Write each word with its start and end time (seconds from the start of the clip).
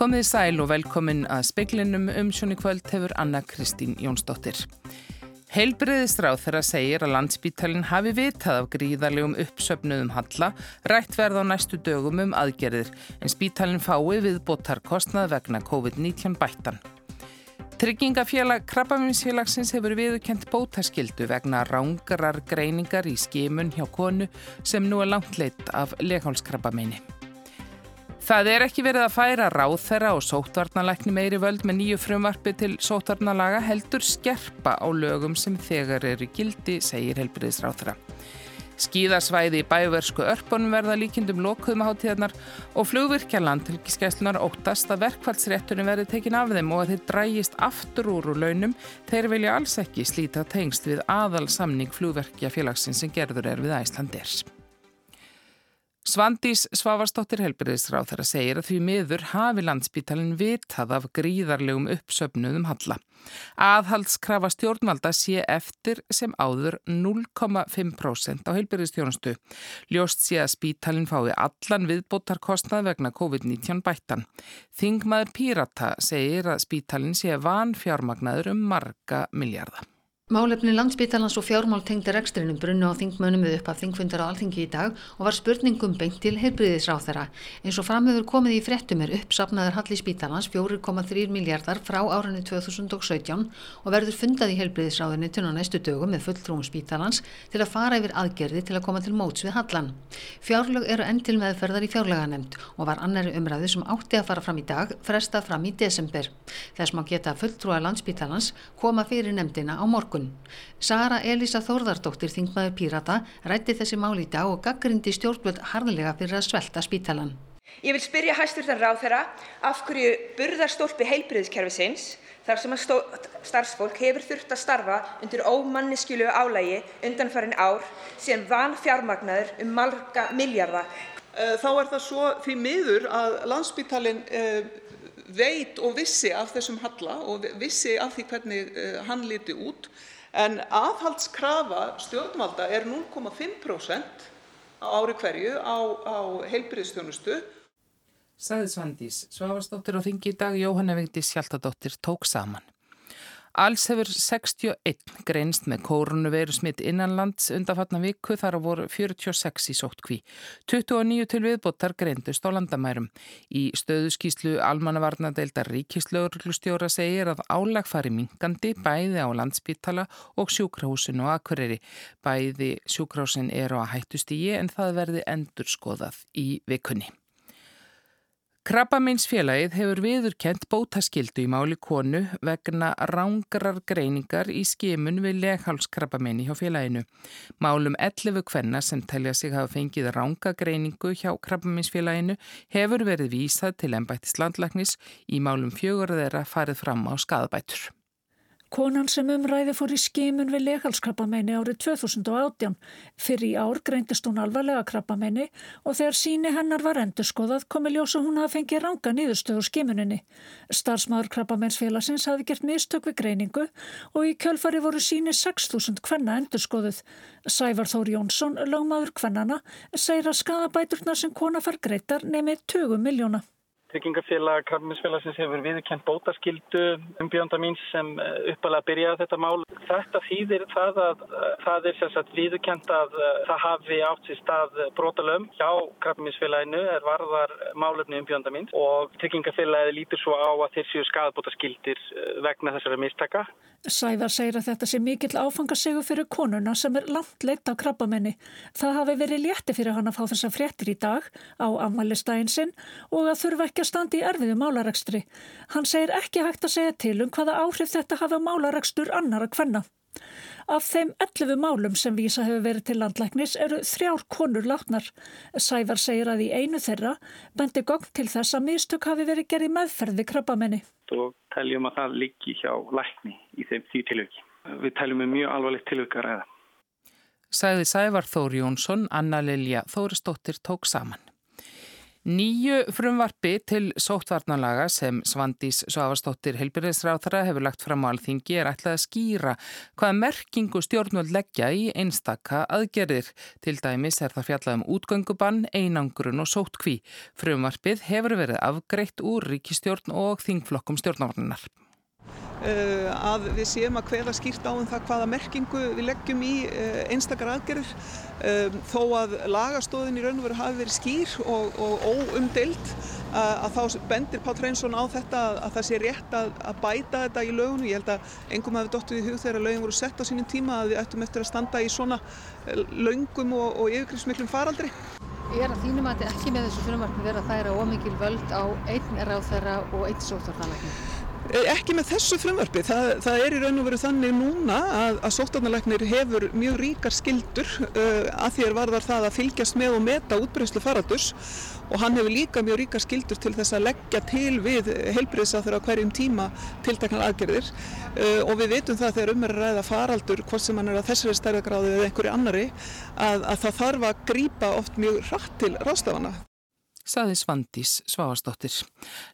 Komið 0.00 0.22
sæl 0.24 0.62
og 0.64 0.70
velkomin 0.70 1.26
að 1.28 1.42
speiklinum 1.50 2.06
um 2.08 2.28
sjónu 2.32 2.54
kvöld 2.56 2.86
hefur 2.88 3.12
Anna 3.20 3.42
Kristín 3.44 3.98
Jónsdóttir. 4.00 4.56
Heilbriðistráð 5.52 6.38
þeirra 6.40 6.62
segir 6.64 7.04
að 7.04 7.12
landsbítalinn 7.18 7.84
hafi 7.90 8.14
vitað 8.16 8.62
af 8.62 8.70
gríðarlegum 8.72 9.36
uppsöfnuðum 9.44 10.14
halla, 10.16 10.48
rætt 10.88 11.20
verð 11.20 11.42
á 11.42 11.44
næstu 11.50 11.76
dögum 11.84 12.24
um 12.24 12.32
aðgerðir, 12.32 12.88
en 13.20 13.34
spítalinn 13.34 13.84
fái 13.84 14.24
við 14.24 14.40
botar 14.48 14.80
kostnað 14.80 15.34
vegna 15.34 15.60
COVID-19 15.68 16.40
bættan. 16.40 16.80
Tryggingafélag 17.76 18.64
Krabbaminsfélagsins 18.72 19.76
hefur 19.76 19.98
viðkent 20.00 20.48
bótaskildu 20.48 21.28
vegna 21.28 21.66
rángarar 21.68 22.40
greiningar 22.48 23.04
í 23.04 23.18
skimun 23.20 23.76
hjá 23.76 23.84
konu 23.92 24.32
sem 24.64 24.88
nú 24.88 25.04
er 25.04 25.12
langt 25.12 25.36
leitt 25.36 25.74
af 25.76 25.92
leghálskrabbameini. 26.00 27.19
Það 28.30 28.46
er 28.46 28.62
ekki 28.62 28.82
verið 28.86 29.02
að 29.02 29.14
færa 29.16 29.46
ráþæra 29.50 30.10
og 30.14 30.20
sótvarnalækni 30.22 31.10
meiri 31.10 31.38
völd 31.42 31.64
með 31.66 31.76
nýju 31.80 31.96
frumvarfi 31.98 32.52
til 32.60 32.76
sótvarnalaga 32.78 33.58
heldur 33.66 34.04
skerpa 34.06 34.76
á 34.78 34.86
lögum 34.94 35.34
sem 35.34 35.56
þegar 35.58 36.06
eru 36.12 36.28
gildi, 36.30 36.76
segir 36.78 37.18
helbriðisráþæra. 37.18 37.96
Skíðasvæði 38.78 39.64
í 39.64 39.66
bæversku 39.72 40.22
örpunum 40.22 40.76
verða 40.76 40.94
líkindum 41.00 41.42
lokuðum 41.42 41.82
hátíðarnar 41.88 42.36
og 42.78 42.86
flugvirkja 42.92 43.42
landhelgiskeslunar 43.42 44.38
óttast 44.38 44.94
að 44.94 45.08
verkfallsréttunum 45.08 45.90
verði 45.90 46.06
tekin 46.14 46.38
af 46.38 46.54
þeim 46.54 46.70
og 46.70 46.84
að 46.84 46.94
þeir 46.94 47.04
drægist 47.10 47.58
aftur 47.58 48.12
úr 48.14 48.30
úr 48.30 48.44
launum 48.46 48.78
þeir 49.10 49.32
vilja 49.34 49.58
alls 49.58 49.74
ekki 49.82 50.06
slíta 50.06 50.46
tengst 50.46 50.86
við 50.86 51.02
aðal 51.10 51.48
samning 51.50 51.90
flugverkja 51.98 52.54
félagsins 52.54 53.02
sem 53.02 53.10
gerður 53.10 53.50
er 53.56 53.66
við 53.66 53.74
Æslanders. 53.82 54.44
Svandís 56.10 56.64
Svavarsdóttir 56.74 57.38
helbriðisráð 57.44 58.08
þeirra 58.10 58.24
segir 58.26 58.58
að 58.58 58.66
því 58.66 58.78
miður 58.82 59.22
hafi 59.30 59.62
landsbítalinn 59.62 60.32
vitað 60.40 60.94
af 60.96 61.04
gríðarlegum 61.14 61.86
uppsöfnuðum 61.92 62.64
halla. 62.66 62.96
Aðhaldskrafa 63.60 64.50
stjórnvalda 64.50 65.12
sé 65.14 65.44
eftir 65.44 66.00
sem 66.10 66.34
áður 66.40 66.80
0,5% 66.88 68.42
á 68.42 68.50
helbriðistjónustu. 68.56 69.36
Ljóst 69.94 70.24
sé 70.24 70.40
að 70.42 70.50
spítalinn 70.56 71.06
fái 71.10 71.30
allan 71.36 71.86
viðbótarkostnað 71.92 72.90
vegna 72.90 73.14
COVID-19 73.14 73.84
bættan. 73.86 74.26
Þingmaður 74.74 75.34
Pírata 75.36 75.94
segir 76.02 76.50
að 76.50 76.64
spítalinn 76.66 77.14
sé 77.14 77.38
van 77.38 77.76
fjármagnaður 77.78 78.54
um 78.56 78.66
marga 78.74 79.28
miljardar. 79.30 79.86
Málefni 80.30 80.70
landsbítalans 80.70 81.34
og 81.34 81.42
fjármál 81.42 81.80
tengdir 81.82 82.14
ekstrinum 82.14 82.54
brunnu 82.62 82.86
á 82.86 82.94
þingmönum 82.94 83.42
við 83.42 83.56
upp 83.56 83.68
af 83.72 83.80
þingfundar 83.80 84.22
á 84.22 84.30
alþingi 84.30 84.60
í 84.62 84.68
dag 84.70 84.94
og 85.18 85.24
var 85.26 85.34
spurningum 85.34 85.96
beint 85.98 86.20
til 86.22 86.36
heilbriðisráð 86.38 87.08
þeirra. 87.08 87.24
Eins 87.66 87.80
og 87.82 87.86
framhefur 87.88 88.28
komið 88.30 88.54
í 88.54 88.60
fréttum 88.62 89.02
er 89.02 89.10
uppsapnaður 89.16 89.74
Halli 89.80 89.98
spítalans 89.98 90.46
4,3 90.52 91.24
miljardar 91.34 91.80
frá 91.82 91.98
árunni 92.06 92.44
2017 92.46 93.42
og 93.82 93.88
verður 93.90 94.18
fundað 94.20 94.52
í 94.54 94.60
heilbriðisráðinni 94.60 95.32
til 95.34 95.42
á 95.42 95.50
næstu 95.50 95.82
dögum 95.82 96.14
með 96.14 96.22
fulltrúum 96.28 96.62
spítalans 96.62 97.24
til 97.50 97.64
að 97.64 97.74
fara 97.74 97.98
yfir 97.98 98.14
aðgerði 98.14 98.62
til 98.70 98.78
að 98.78 98.86
koma 98.86 99.02
til 99.02 99.16
móts 99.18 99.42
við 99.42 99.58
Hallan. 99.58 99.90
Fjárlög 100.46 100.86
eru 100.86 101.08
enn 101.10 101.24
til 101.26 101.40
meðferðar 101.42 101.88
í 101.88 101.90
fjárlöganemnd 101.90 102.54
og 102.76 102.86
var 102.86 103.02
annari 103.02 103.34
umræði 103.34 103.74
sem 103.74 103.82
átti 103.82 104.22
að 104.22 104.30
fara 104.30 104.46
fram 104.46 104.62
í 104.62 104.66
dag 104.70 104.94
fresta 105.02 105.42
fram 105.42 105.66
í 105.66 105.74
desember. 105.74 106.30
Þess 106.78 106.94
má 106.94 107.02
geta 107.02 107.34
fulltrúa 107.34 107.82
landsbítalans 107.82 108.52
koma 108.78 109.02
fyrir 109.10 109.34
nefndina 109.34 109.74
á 109.74 109.84
morgun 109.90 110.19
morgun. 110.20 110.32
Sara 110.80 111.20
Elisa 111.22 111.60
Þórðardóttir, 111.60 112.30
þingmaður 112.32 112.74
Pírata, 112.76 113.20
rætti 113.44 113.76
þessi 113.76 113.96
mál 113.96 114.18
í 114.18 114.26
dag 114.28 114.48
og 114.48 114.62
gaggrindi 114.64 115.12
stjórnvöld 115.12 115.60
harðlega 115.72 116.14
fyrir 116.18 116.38
að 116.38 116.48
svelta 116.48 116.82
spítalan. 116.82 117.36
Ég 117.82 117.94
vil 117.94 118.02
spyrja 118.02 118.34
hæsturðan 118.34 118.80
ráð 118.80 118.98
þeirra 119.04 119.20
af 119.62 119.84
hverju 119.86 120.10
burðarstólpi 120.36 121.06
heilbriðiskerfisins 121.06 122.16
þar 122.44 122.58
sem 122.58 122.72
að 122.74 122.82
starfsfólk 123.46 123.96
hefur 124.00 124.24
þurft 124.26 124.52
að 124.52 124.60
starfa 124.60 124.98
undir 125.22 125.44
ómanniskjölu 125.44 126.26
álægi 126.26 126.82
undanfærin 127.06 127.56
ár 127.56 127.84
sem 128.18 128.42
van 128.48 128.74
fjármagnaður 128.80 129.52
um 129.62 129.72
marga 129.76 130.28
miljarda. 130.34 130.84
Eh, 131.36 131.56
þá 131.62 131.70
er 131.70 131.90
það 131.92 132.04
svo 132.08 132.30
því 132.44 132.56
miður 132.58 133.06
að 133.06 133.36
landsbítalinn 133.52 134.24
eh, 134.28 134.64
veit 135.30 135.78
og 135.78 135.94
vissi 135.94 136.32
af 136.34 136.50
þessum 136.56 136.80
halla 136.82 137.20
og 137.30 137.46
vissi 137.60 137.94
af 138.02 138.16
því 138.16 138.24
hvernig 138.32 138.72
eh, 138.74 138.96
hann 139.06 139.22
líti 139.28 139.54
út 139.54 139.86
en 140.32 140.60
aðhaldskrafa 140.70 141.96
stjórnvalda 142.02 142.68
er 142.70 142.86
0,5% 142.88 144.28
á 144.80 144.86
ári 144.96 145.14
hverju 145.20 145.56
á, 145.60 145.76
á 146.06 146.18
heilbriðstjónustu. 146.50 147.40
Saði 148.40 148.70
Svandís, 148.72 149.24
Svavarsdóttir 149.34 149.98
og 149.98 150.06
þingi 150.06 150.32
í 150.32 150.38
dag 150.40 150.56
Jóhanna 150.56 150.96
Vigdís 150.96 151.34
Hjaltadóttir 151.34 151.98
tók 152.00 152.24
saman. 152.24 152.64
Alls 153.58 153.82
hefur 153.90 154.06
61 154.06 155.24
greinst 155.26 155.64
með 155.66 155.80
kórunuveiru 155.88 156.54
smitt 156.54 156.78
innanlands 156.86 157.48
undanfatna 157.50 157.98
viku 157.98 158.36
þar 158.38 158.56
á 158.56 158.60
voru 158.62 158.84
46 158.86 159.72
í 159.72 159.74
sóttkví. 159.74 160.18
29 160.70 161.26
til 161.32 161.42
viðbóttar 161.42 161.96
greindust 161.98 162.46
á 162.46 162.54
landamærum. 162.54 163.08
Í 163.50 163.72
stöðuskíslu 163.74 164.60
almannavarnadeildar 164.62 165.66
ríkislauglustjóra 165.74 166.86
segir 166.92 167.32
að 167.34 167.42
álag 167.50 167.90
fari 167.90 168.14
minkandi 168.14 168.76
bæði 168.78 169.18
á 169.18 169.28
landsbítala 169.34 170.06
og 170.38 170.54
sjúkrahúsinu 170.54 171.26
og 171.26 171.34
akkureri. 171.34 171.80
Bæði 172.22 172.76
sjúkrahúsin 172.86 173.50
eru 173.50 173.82
að 173.82 173.96
hættust 173.96 174.30
í 174.30 174.44
ég 174.46 174.62
en 174.62 174.70
það 174.70 174.94
verði 175.02 175.26
endur 175.26 175.66
skoðað 175.66 176.22
í 176.38 176.62
vikunni. 176.70 177.10
Krabbameinsfélagið 178.70 179.72
hefur 179.74 180.00
viðurkent 180.04 180.68
bótaskildu 180.70 181.42
í 181.42 181.48
máli 181.50 181.74
konu 181.74 182.20
vegna 182.46 182.92
rángarar 183.10 183.80
greiningar 183.82 184.46
í 184.46 184.62
skimun 184.62 185.18
við 185.24 185.40
leghálskrabbameini 185.42 186.46
hjá 186.46 186.54
félaginu. 186.54 187.02
Málum 187.58 187.98
11 187.98 188.46
kvenna 188.46 188.78
sem 188.78 189.02
telja 189.02 189.34
sig 189.34 189.58
hafa 189.58 189.74
fengið 189.74 190.12
rángagreiningu 190.14 191.16
hjá 191.18 191.34
krabbameinsfélaginu 191.34 192.38
hefur 192.70 193.10
verið 193.10 193.34
vísað 193.34 193.80
til 193.82 193.96
ennbættis 193.98 194.38
landlagnis 194.38 195.00
í 195.26 195.42
málum 195.42 195.74
fjögur 195.74 196.14
þeirra 196.14 196.46
farið 196.46 196.84
fram 196.86 197.08
á 197.10 197.18
skadabætur. 197.18 197.90
Konan 198.70 199.08
sem 199.10 199.26
umræði 199.34 199.72
fór 199.74 199.90
í 199.90 199.96
skimun 199.98 200.52
við 200.54 200.62
legalskrabbameini 200.62 201.56
árið 201.58 201.80
2018. 201.82 202.76
Fyrir 203.18 203.46
í 203.48 203.56
ár 203.58 203.80
greindist 203.82 204.28
hún 204.28 204.38
alvarlega 204.38 204.84
krabbameini 204.86 205.48
og 205.82 205.96
þegar 205.98 206.18
síni 206.18 206.52
hennar 206.54 206.84
var 206.86 207.00
endurskoðað 207.02 207.66
komi 207.74 207.90
ljósa 207.96 208.22
hún 208.22 208.38
að 208.38 208.54
fengi 208.54 208.78
ranga 208.78 209.10
nýðustöðu 209.16 209.66
skimuninni. 209.66 210.20
Starsmaður 210.70 211.32
krabbameinsfélagsins 211.34 212.30
hafi 212.30 212.46
gert 212.46 212.62
mistök 212.70 213.10
við 213.10 213.18
greiningu 213.24 213.66
og 214.14 214.30
í 214.30 214.36
kjölfari 214.38 214.86
voru 214.86 215.02
síni 215.02 215.34
6.000 215.34 215.98
kvenna 216.06 216.38
endurskoðuð. 216.38 217.02
Sævar 217.50 217.90
Þóri 217.90 218.14
Jónsson, 218.14 218.54
lögmaður 218.70 219.16
kvennana, 219.18 219.64
segir 219.98 220.30
að 220.30 220.44
skadabæturna 220.44 221.18
sem 221.18 221.34
kona 221.34 221.58
far 221.58 221.82
greitar 221.82 222.22
nefnir 222.22 222.62
20 222.70 223.02
miljóna. 223.02 223.42
Tryggingafélag 223.90 224.62
Krabbaminsfélagsins 224.68 225.38
hefur 225.40 225.62
viðkent 225.64 226.04
bótaskildu 226.06 226.82
umbjönda 227.22 227.58
mín 227.58 227.74
sem 227.88 228.12
eh, 228.22 228.52
uppalega 228.52 228.86
byrjaði 228.86 229.18
þetta 229.24 229.38
mál. 229.42 229.64
Þetta 229.88 230.20
þýðir 230.28 230.66
það 230.70 231.00
að 231.04 231.24
eh, 231.26 231.48
það 231.64 231.88
er 231.90 231.98
sérsagt 231.98 232.36
viðkent 232.36 232.92
að 232.94 233.16
eh, 233.18 233.40
það 233.48 233.64
hafi 233.64 233.98
átt 234.06 234.30
sér 234.30 234.38
stað 234.42 234.78
brotalöfum 234.98 235.48
hjá 235.58 235.70
Krabbaminsfélaginu 236.06 236.84
er 236.94 237.08
varðar 237.08 237.56
málefni 237.74 238.20
umbjönda 238.22 238.54
mín 238.54 238.70
og 238.78 239.10
Tryggingafélagi 239.18 239.96
lítur 239.98 240.22
svo 240.22 240.38
á 240.38 240.50
að 240.54 240.78
þeir 240.78 240.88
séu 240.92 241.08
skadbótaskildir 241.10 242.06
vegna 242.46 242.76
þessara 242.78 243.00
mistaka. 243.00 243.44
Sævar 243.88 244.28
segir 244.28 244.58
að 244.58 244.66
þetta 244.66 244.86
sé 244.90 244.98
mikill 245.00 245.38
áfangasegu 245.40 246.02
fyrir 246.04 246.26
konuna 246.28 246.74
sem 246.76 246.98
er 247.00 247.06
langt 247.08 247.46
leitt 247.48 247.64
á 247.64 247.72
krabbamenni. 247.80 248.34
Það 248.76 248.96
hafi 248.98 249.14
verið 249.22 249.44
létti 249.46 249.72
fyrir 249.72 249.96
hann 249.96 250.10
að 250.10 250.18
fá 250.18 250.26
þessa 250.28 250.50
fréttir 250.52 250.90
í 250.92 250.96
dag 251.00 251.24
á 251.56 251.68
afmælistægin 251.86 252.52
að 253.82 253.88
standa 253.90 254.18
í 254.18 254.26
erfiðu 254.32 254.58
málarekstri. 254.60 255.22
Hann 255.74 255.88
segir 255.88 256.12
ekki 256.16 256.44
hægt 256.46 256.66
að 256.66 256.76
segja 256.76 256.98
til 257.06 257.16
um 257.24 257.32
hvaða 257.34 257.58
áhrif 257.64 257.94
þetta 257.94 258.20
hafa 258.20 258.38
málarekstur 258.42 259.12
annar 259.16 259.46
að 259.46 259.56
hvenna. 259.58 259.82
Af 260.70 260.86
þeim 260.86 261.10
11 261.22 261.58
málum 261.58 261.96
sem 261.98 262.14
vísa 262.18 262.44
hefur 262.46 262.62
verið 262.64 262.86
til 262.86 262.98
landlæknis 263.00 263.56
eru 263.58 263.80
þrjár 263.86 264.24
konur 264.30 264.66
látnar. 264.66 265.06
Sævar 265.58 265.98
segir 265.98 266.30
að 266.30 266.44
í 266.46 266.48
einu 266.54 266.78
þeirra 266.82 267.16
bendi 267.58 267.82
gogn 267.86 268.10
til 268.14 268.28
þess 268.30 268.58
að 268.58 268.66
mistök 268.68 269.10
hafi 269.10 269.26
verið 269.26 269.48
gerði 269.50 269.70
meðferði 269.74 270.26
krabbamenni 270.30 270.82
og 271.10 271.34
teljum 271.54 271.88
að 271.88 271.96
það 271.98 272.16
liggi 272.22 272.54
hjá 272.60 272.72
lækni 272.94 273.34
í 273.58 273.66
þeim 273.66 273.86
því 273.90 274.02
tilöki. 274.10 274.44
Við 274.84 274.94
teljum 274.98 275.22
með 275.22 275.32
mjög 275.34 275.54
alvarlegt 275.56 275.88
tilökar 275.90 276.30
eða. 276.36 276.46
Sæði 277.50 277.86
Sævar 277.90 278.28
Þóri 278.30 278.60
Jónsson, 278.60 279.08
Anna 279.10 279.40
Lilja 279.42 279.82
Þóristóttir 279.90 280.60
tók 280.62 280.86
saman. 280.86 281.29
Nýju 282.28 282.82
frumvarpi 282.92 283.54
til 283.64 283.86
sóttvarnalaga 283.96 284.90
sem 284.92 285.22
Svandís 285.24 285.78
Svavastóttir 285.88 286.58
heilbyrðisráþara 286.60 287.46
hefur 287.46 287.64
lagt 287.64 287.80
fram 287.80 288.04
á 288.04 288.12
alþingi 288.12 288.58
er 288.60 288.68
ætlað 288.68 288.98
að 288.98 289.00
skýra 289.06 289.54
hvaða 289.96 290.18
merkingu 290.18 290.84
stjórnvöld 290.84 291.32
leggja 291.32 291.72
í 291.72 291.88
einstaka 291.96 292.66
aðgerðir. 292.68 293.32
Til 293.64 293.78
dæmis 293.80 294.20
er 294.20 294.36
það 294.36 294.50
fjallað 294.50 294.76
um 294.82 294.86
útgöngubann, 294.98 295.64
einangrun 295.72 296.44
og 296.44 296.52
sóttkví. 296.52 297.00
Frumvarpið 297.40 298.04
hefur 298.12 298.36
verið 298.36 298.60
afgreitt 298.68 299.24
úr 299.24 299.48
ríkistjórn 299.54 300.12
og 300.12 300.44
þingflokkum 300.44 301.00
stjórnvarnar. 301.00 301.64
Eh, 302.60 303.06
að 303.08 303.46
við 303.56 303.64
séum 303.70 303.96
að 303.96 304.10
hveða 304.10 304.32
skýrt 304.36 304.66
á 304.68 304.72
um 304.76 304.84
það 304.88 305.06
hvaða 305.08 305.28
merkingu 305.32 305.80
við 305.96 306.04
leggjum 306.10 306.42
í 306.44 306.56
eh, 306.68 306.98
einstakar 307.08 307.54
aðgerðir 307.54 307.92
eh, 308.44 308.74
þó 308.90 309.00
að 309.16 309.36
lagastóðin 309.48 310.18
í 310.20 310.24
raun 310.26 310.42
og 310.42 310.44
veru 310.44 310.58
hafi 310.58 310.76
verið 310.82 310.92
skýr 310.98 311.32
og, 311.46 311.78
og 311.80 312.04
óumdeild 312.04 312.92
að 313.30 313.76
þá 313.78 313.96
bendir 314.10 314.42
Pál 314.44 314.56
Hreinsson 314.58 314.98
á 314.98 315.06
þetta 315.08 315.40
að, 315.40 315.58
að 315.64 315.74
það 315.78 315.86
sé 315.88 316.00
rétt 316.02 316.36
að, 316.36 316.48
að 316.66 316.80
bæta 316.82 317.22
þetta 317.24 317.44
í 317.46 317.52
lögunu. 317.54 317.86
Ég 317.86 318.00
held 318.00 318.12
að 318.16 318.36
engum 318.58 318.78
hafi 318.80 318.92
dottuð 318.96 319.20
í 319.20 319.24
hug 319.28 319.38
þegar 319.38 319.64
lögin 319.68 319.84
voru 319.84 319.96
sett 319.96 320.20
á 320.20 320.24
sínum 320.26 320.48
tíma 320.50 320.80
að 320.82 320.92
við 320.92 321.00
ættum 321.04 321.24
eftir 321.24 321.44
að 321.44 321.50
standa 321.52 321.80
í 321.80 321.88
svona 321.94 322.18
löngum 322.90 323.54
og, 323.54 323.78
og 323.84 323.94
yfirgrifsmiklum 323.94 324.50
faraldri. 324.50 324.90
Ég 325.54 325.62
er 325.62 325.70
að 325.70 325.86
þínum 325.86 326.10
að 326.10 326.20
þetta 326.20 326.34
ekki 326.34 326.56
með 326.58 326.68
þessu 326.68 326.84
frumarkni 326.88 327.24
verið 327.24 327.40
að 327.40 327.48
færa 327.54 327.78
ómikil 327.78 328.18
völd 328.20 328.52
á 328.54 328.62
einn 328.90 329.24
ráð 329.30 329.48
þeirra 329.54 329.78
og 329.94 330.04
einn 330.10 330.20
sótvartalækni. 330.26 330.92
Eh, 331.50 331.66
ekki 331.72 331.96
með 331.98 332.12
þessu 332.12 332.36
frumvarpi. 332.38 332.82
Það, 332.86 333.08
það 333.24 333.42
er 333.42 333.54
í 333.56 333.60
raun 333.64 333.80
og 333.82 333.86
veru 333.88 333.98
þannig 333.98 334.34
núna 334.36 334.76
að, 334.94 335.16
að 335.26 335.32
sóttarnalegnir 335.34 336.04
hefur 336.06 336.46
mjög 336.54 336.76
ríkar 336.78 337.14
skildur 337.14 337.70
uh, 337.88 338.28
að 338.46 338.54
því 338.54 338.66
er 338.68 338.76
varðar 338.76 339.06
það 339.06 339.26
að 339.26 339.36
fylgjast 339.38 339.78
með 339.80 339.96
og 339.96 340.04
meta 340.06 340.38
útbreyslu 340.38 340.82
faradurs 340.84 341.32
og 341.90 341.96
hann 342.04 342.14
hefur 342.20 342.30
líka 342.30 342.62
mjög 342.62 342.78
ríkar 342.84 343.02
skildur 343.02 343.40
til 343.42 343.50
þess 343.56 343.74
að 343.74 343.88
leggja 343.88 344.20
til 344.30 344.60
við 344.62 344.92
heilbreyðsáþur 345.16 345.78
á 345.82 345.84
hverjum 345.88 346.12
tíma 346.14 346.46
tilteknar 346.86 347.24
aðgerðir. 347.26 347.72
Uh, 348.14 348.44
og 348.46 348.54
við 348.60 348.76
veitum 348.76 349.00
það 349.00 349.16
þegar 349.18 349.32
um 349.34 349.48
er 349.48 349.56
að 349.56 349.64
ræða 349.64 349.86
faraldur 349.88 350.44
hvort 350.44 350.66
sem 350.66 350.78
hann 350.78 350.92
er 350.92 351.00
að 351.00 351.10
þessari 351.10 351.40
stærðagráði 351.40 351.96
eða 351.96 352.06
einhverju 352.12 352.36
annari 352.36 352.68
að, 353.16 353.42
að 353.42 353.66
það 353.66 353.82
þarf 353.82 354.06
að 354.12 354.22
grýpa 354.30 354.70
oft 354.78 355.02
mjög 355.02 355.18
rætt 355.32 355.58
til 355.64 355.74
rástafana 355.82 356.32
saði 357.10 357.34
Svandís 357.38 357.96
Svavastóttir. 358.08 358.74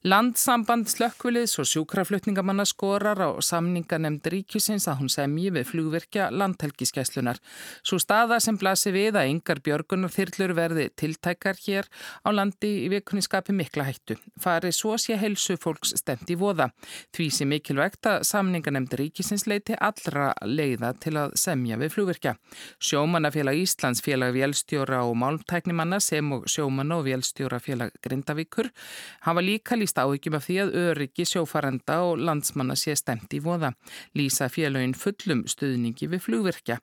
Landsamband 0.09 0.89
slökkviliðs 0.91 1.59
og 1.61 1.69
sjúkraflutningamanna 1.71 2.65
skorar 2.69 3.21
á 3.21 3.31
samninganemnd 3.45 4.25
ríkisins 4.33 4.87
að 4.89 5.03
hún 5.03 5.13
semji 5.13 5.51
við 5.55 5.69
flugverkja 5.71 6.31
landhelgiskeslunar. 6.33 7.41
Svo 7.83 7.99
staða 8.03 8.39
sem 8.43 8.59
blasi 8.61 8.93
við 8.95 9.19
að 9.21 9.33
yngar 9.35 9.61
björgunar 9.65 10.13
þyrlur 10.15 10.55
verði 10.57 10.89
tiltækar 10.97 11.61
hér 11.67 11.91
á 12.25 12.29
landi 12.33 12.73
í 12.87 12.89
vikunni 12.93 13.25
skapi 13.25 13.55
mikla 13.57 13.87
hættu. 13.89 14.17
Fari 14.41 14.73
svo 14.73 14.97
sé 15.01 15.19
helsu 15.21 15.59
fólks 15.61 15.95
stemt 16.01 16.31
í 16.33 16.39
voða. 16.39 16.71
Því 17.17 17.29
sem 17.35 17.51
mikilvægt 17.53 18.09
að 18.09 18.25
samninganemnd 18.31 18.97
ríkisins 18.99 19.47
leiti 19.51 19.77
allra 19.77 20.33
leiða 20.45 20.95
til 21.03 21.17
að 21.21 21.37
semja 21.41 21.79
við 21.81 21.93
flugverkja. 21.97 22.37
Sjómanafélag 22.81 23.61
Íslands 23.61 24.03
félag 24.05 24.35
vélstjóra 24.37 25.03
og 25.07 25.17
málmtæknimanna 25.21 26.01
sem 26.01 26.33
og 26.33 26.47
sjómanna 26.51 27.01
og 27.01 27.07
vélstjóra 27.09 27.61
félag 27.67 27.95
Grindavíkur 28.05 28.71
hafa 29.27 29.45
líka 29.45 29.77
líst 29.79 29.99
áhyggjum 30.01 30.39
af 30.39 30.47
því 30.47 30.59
að 30.63 30.75
öryggi 30.83 31.27
sjófarenda 31.29 32.01
og 32.07 32.23
landsmanna 32.23 32.77
sé 32.79 32.97
stemt 32.99 33.35
í 33.37 33.43
voða. 33.45 33.73
Lýsa 34.17 34.49
félagin 34.53 34.97
fullum 34.97 35.45
stuðningi 35.51 36.11
við 36.13 36.25
flugverkja. 36.27 36.81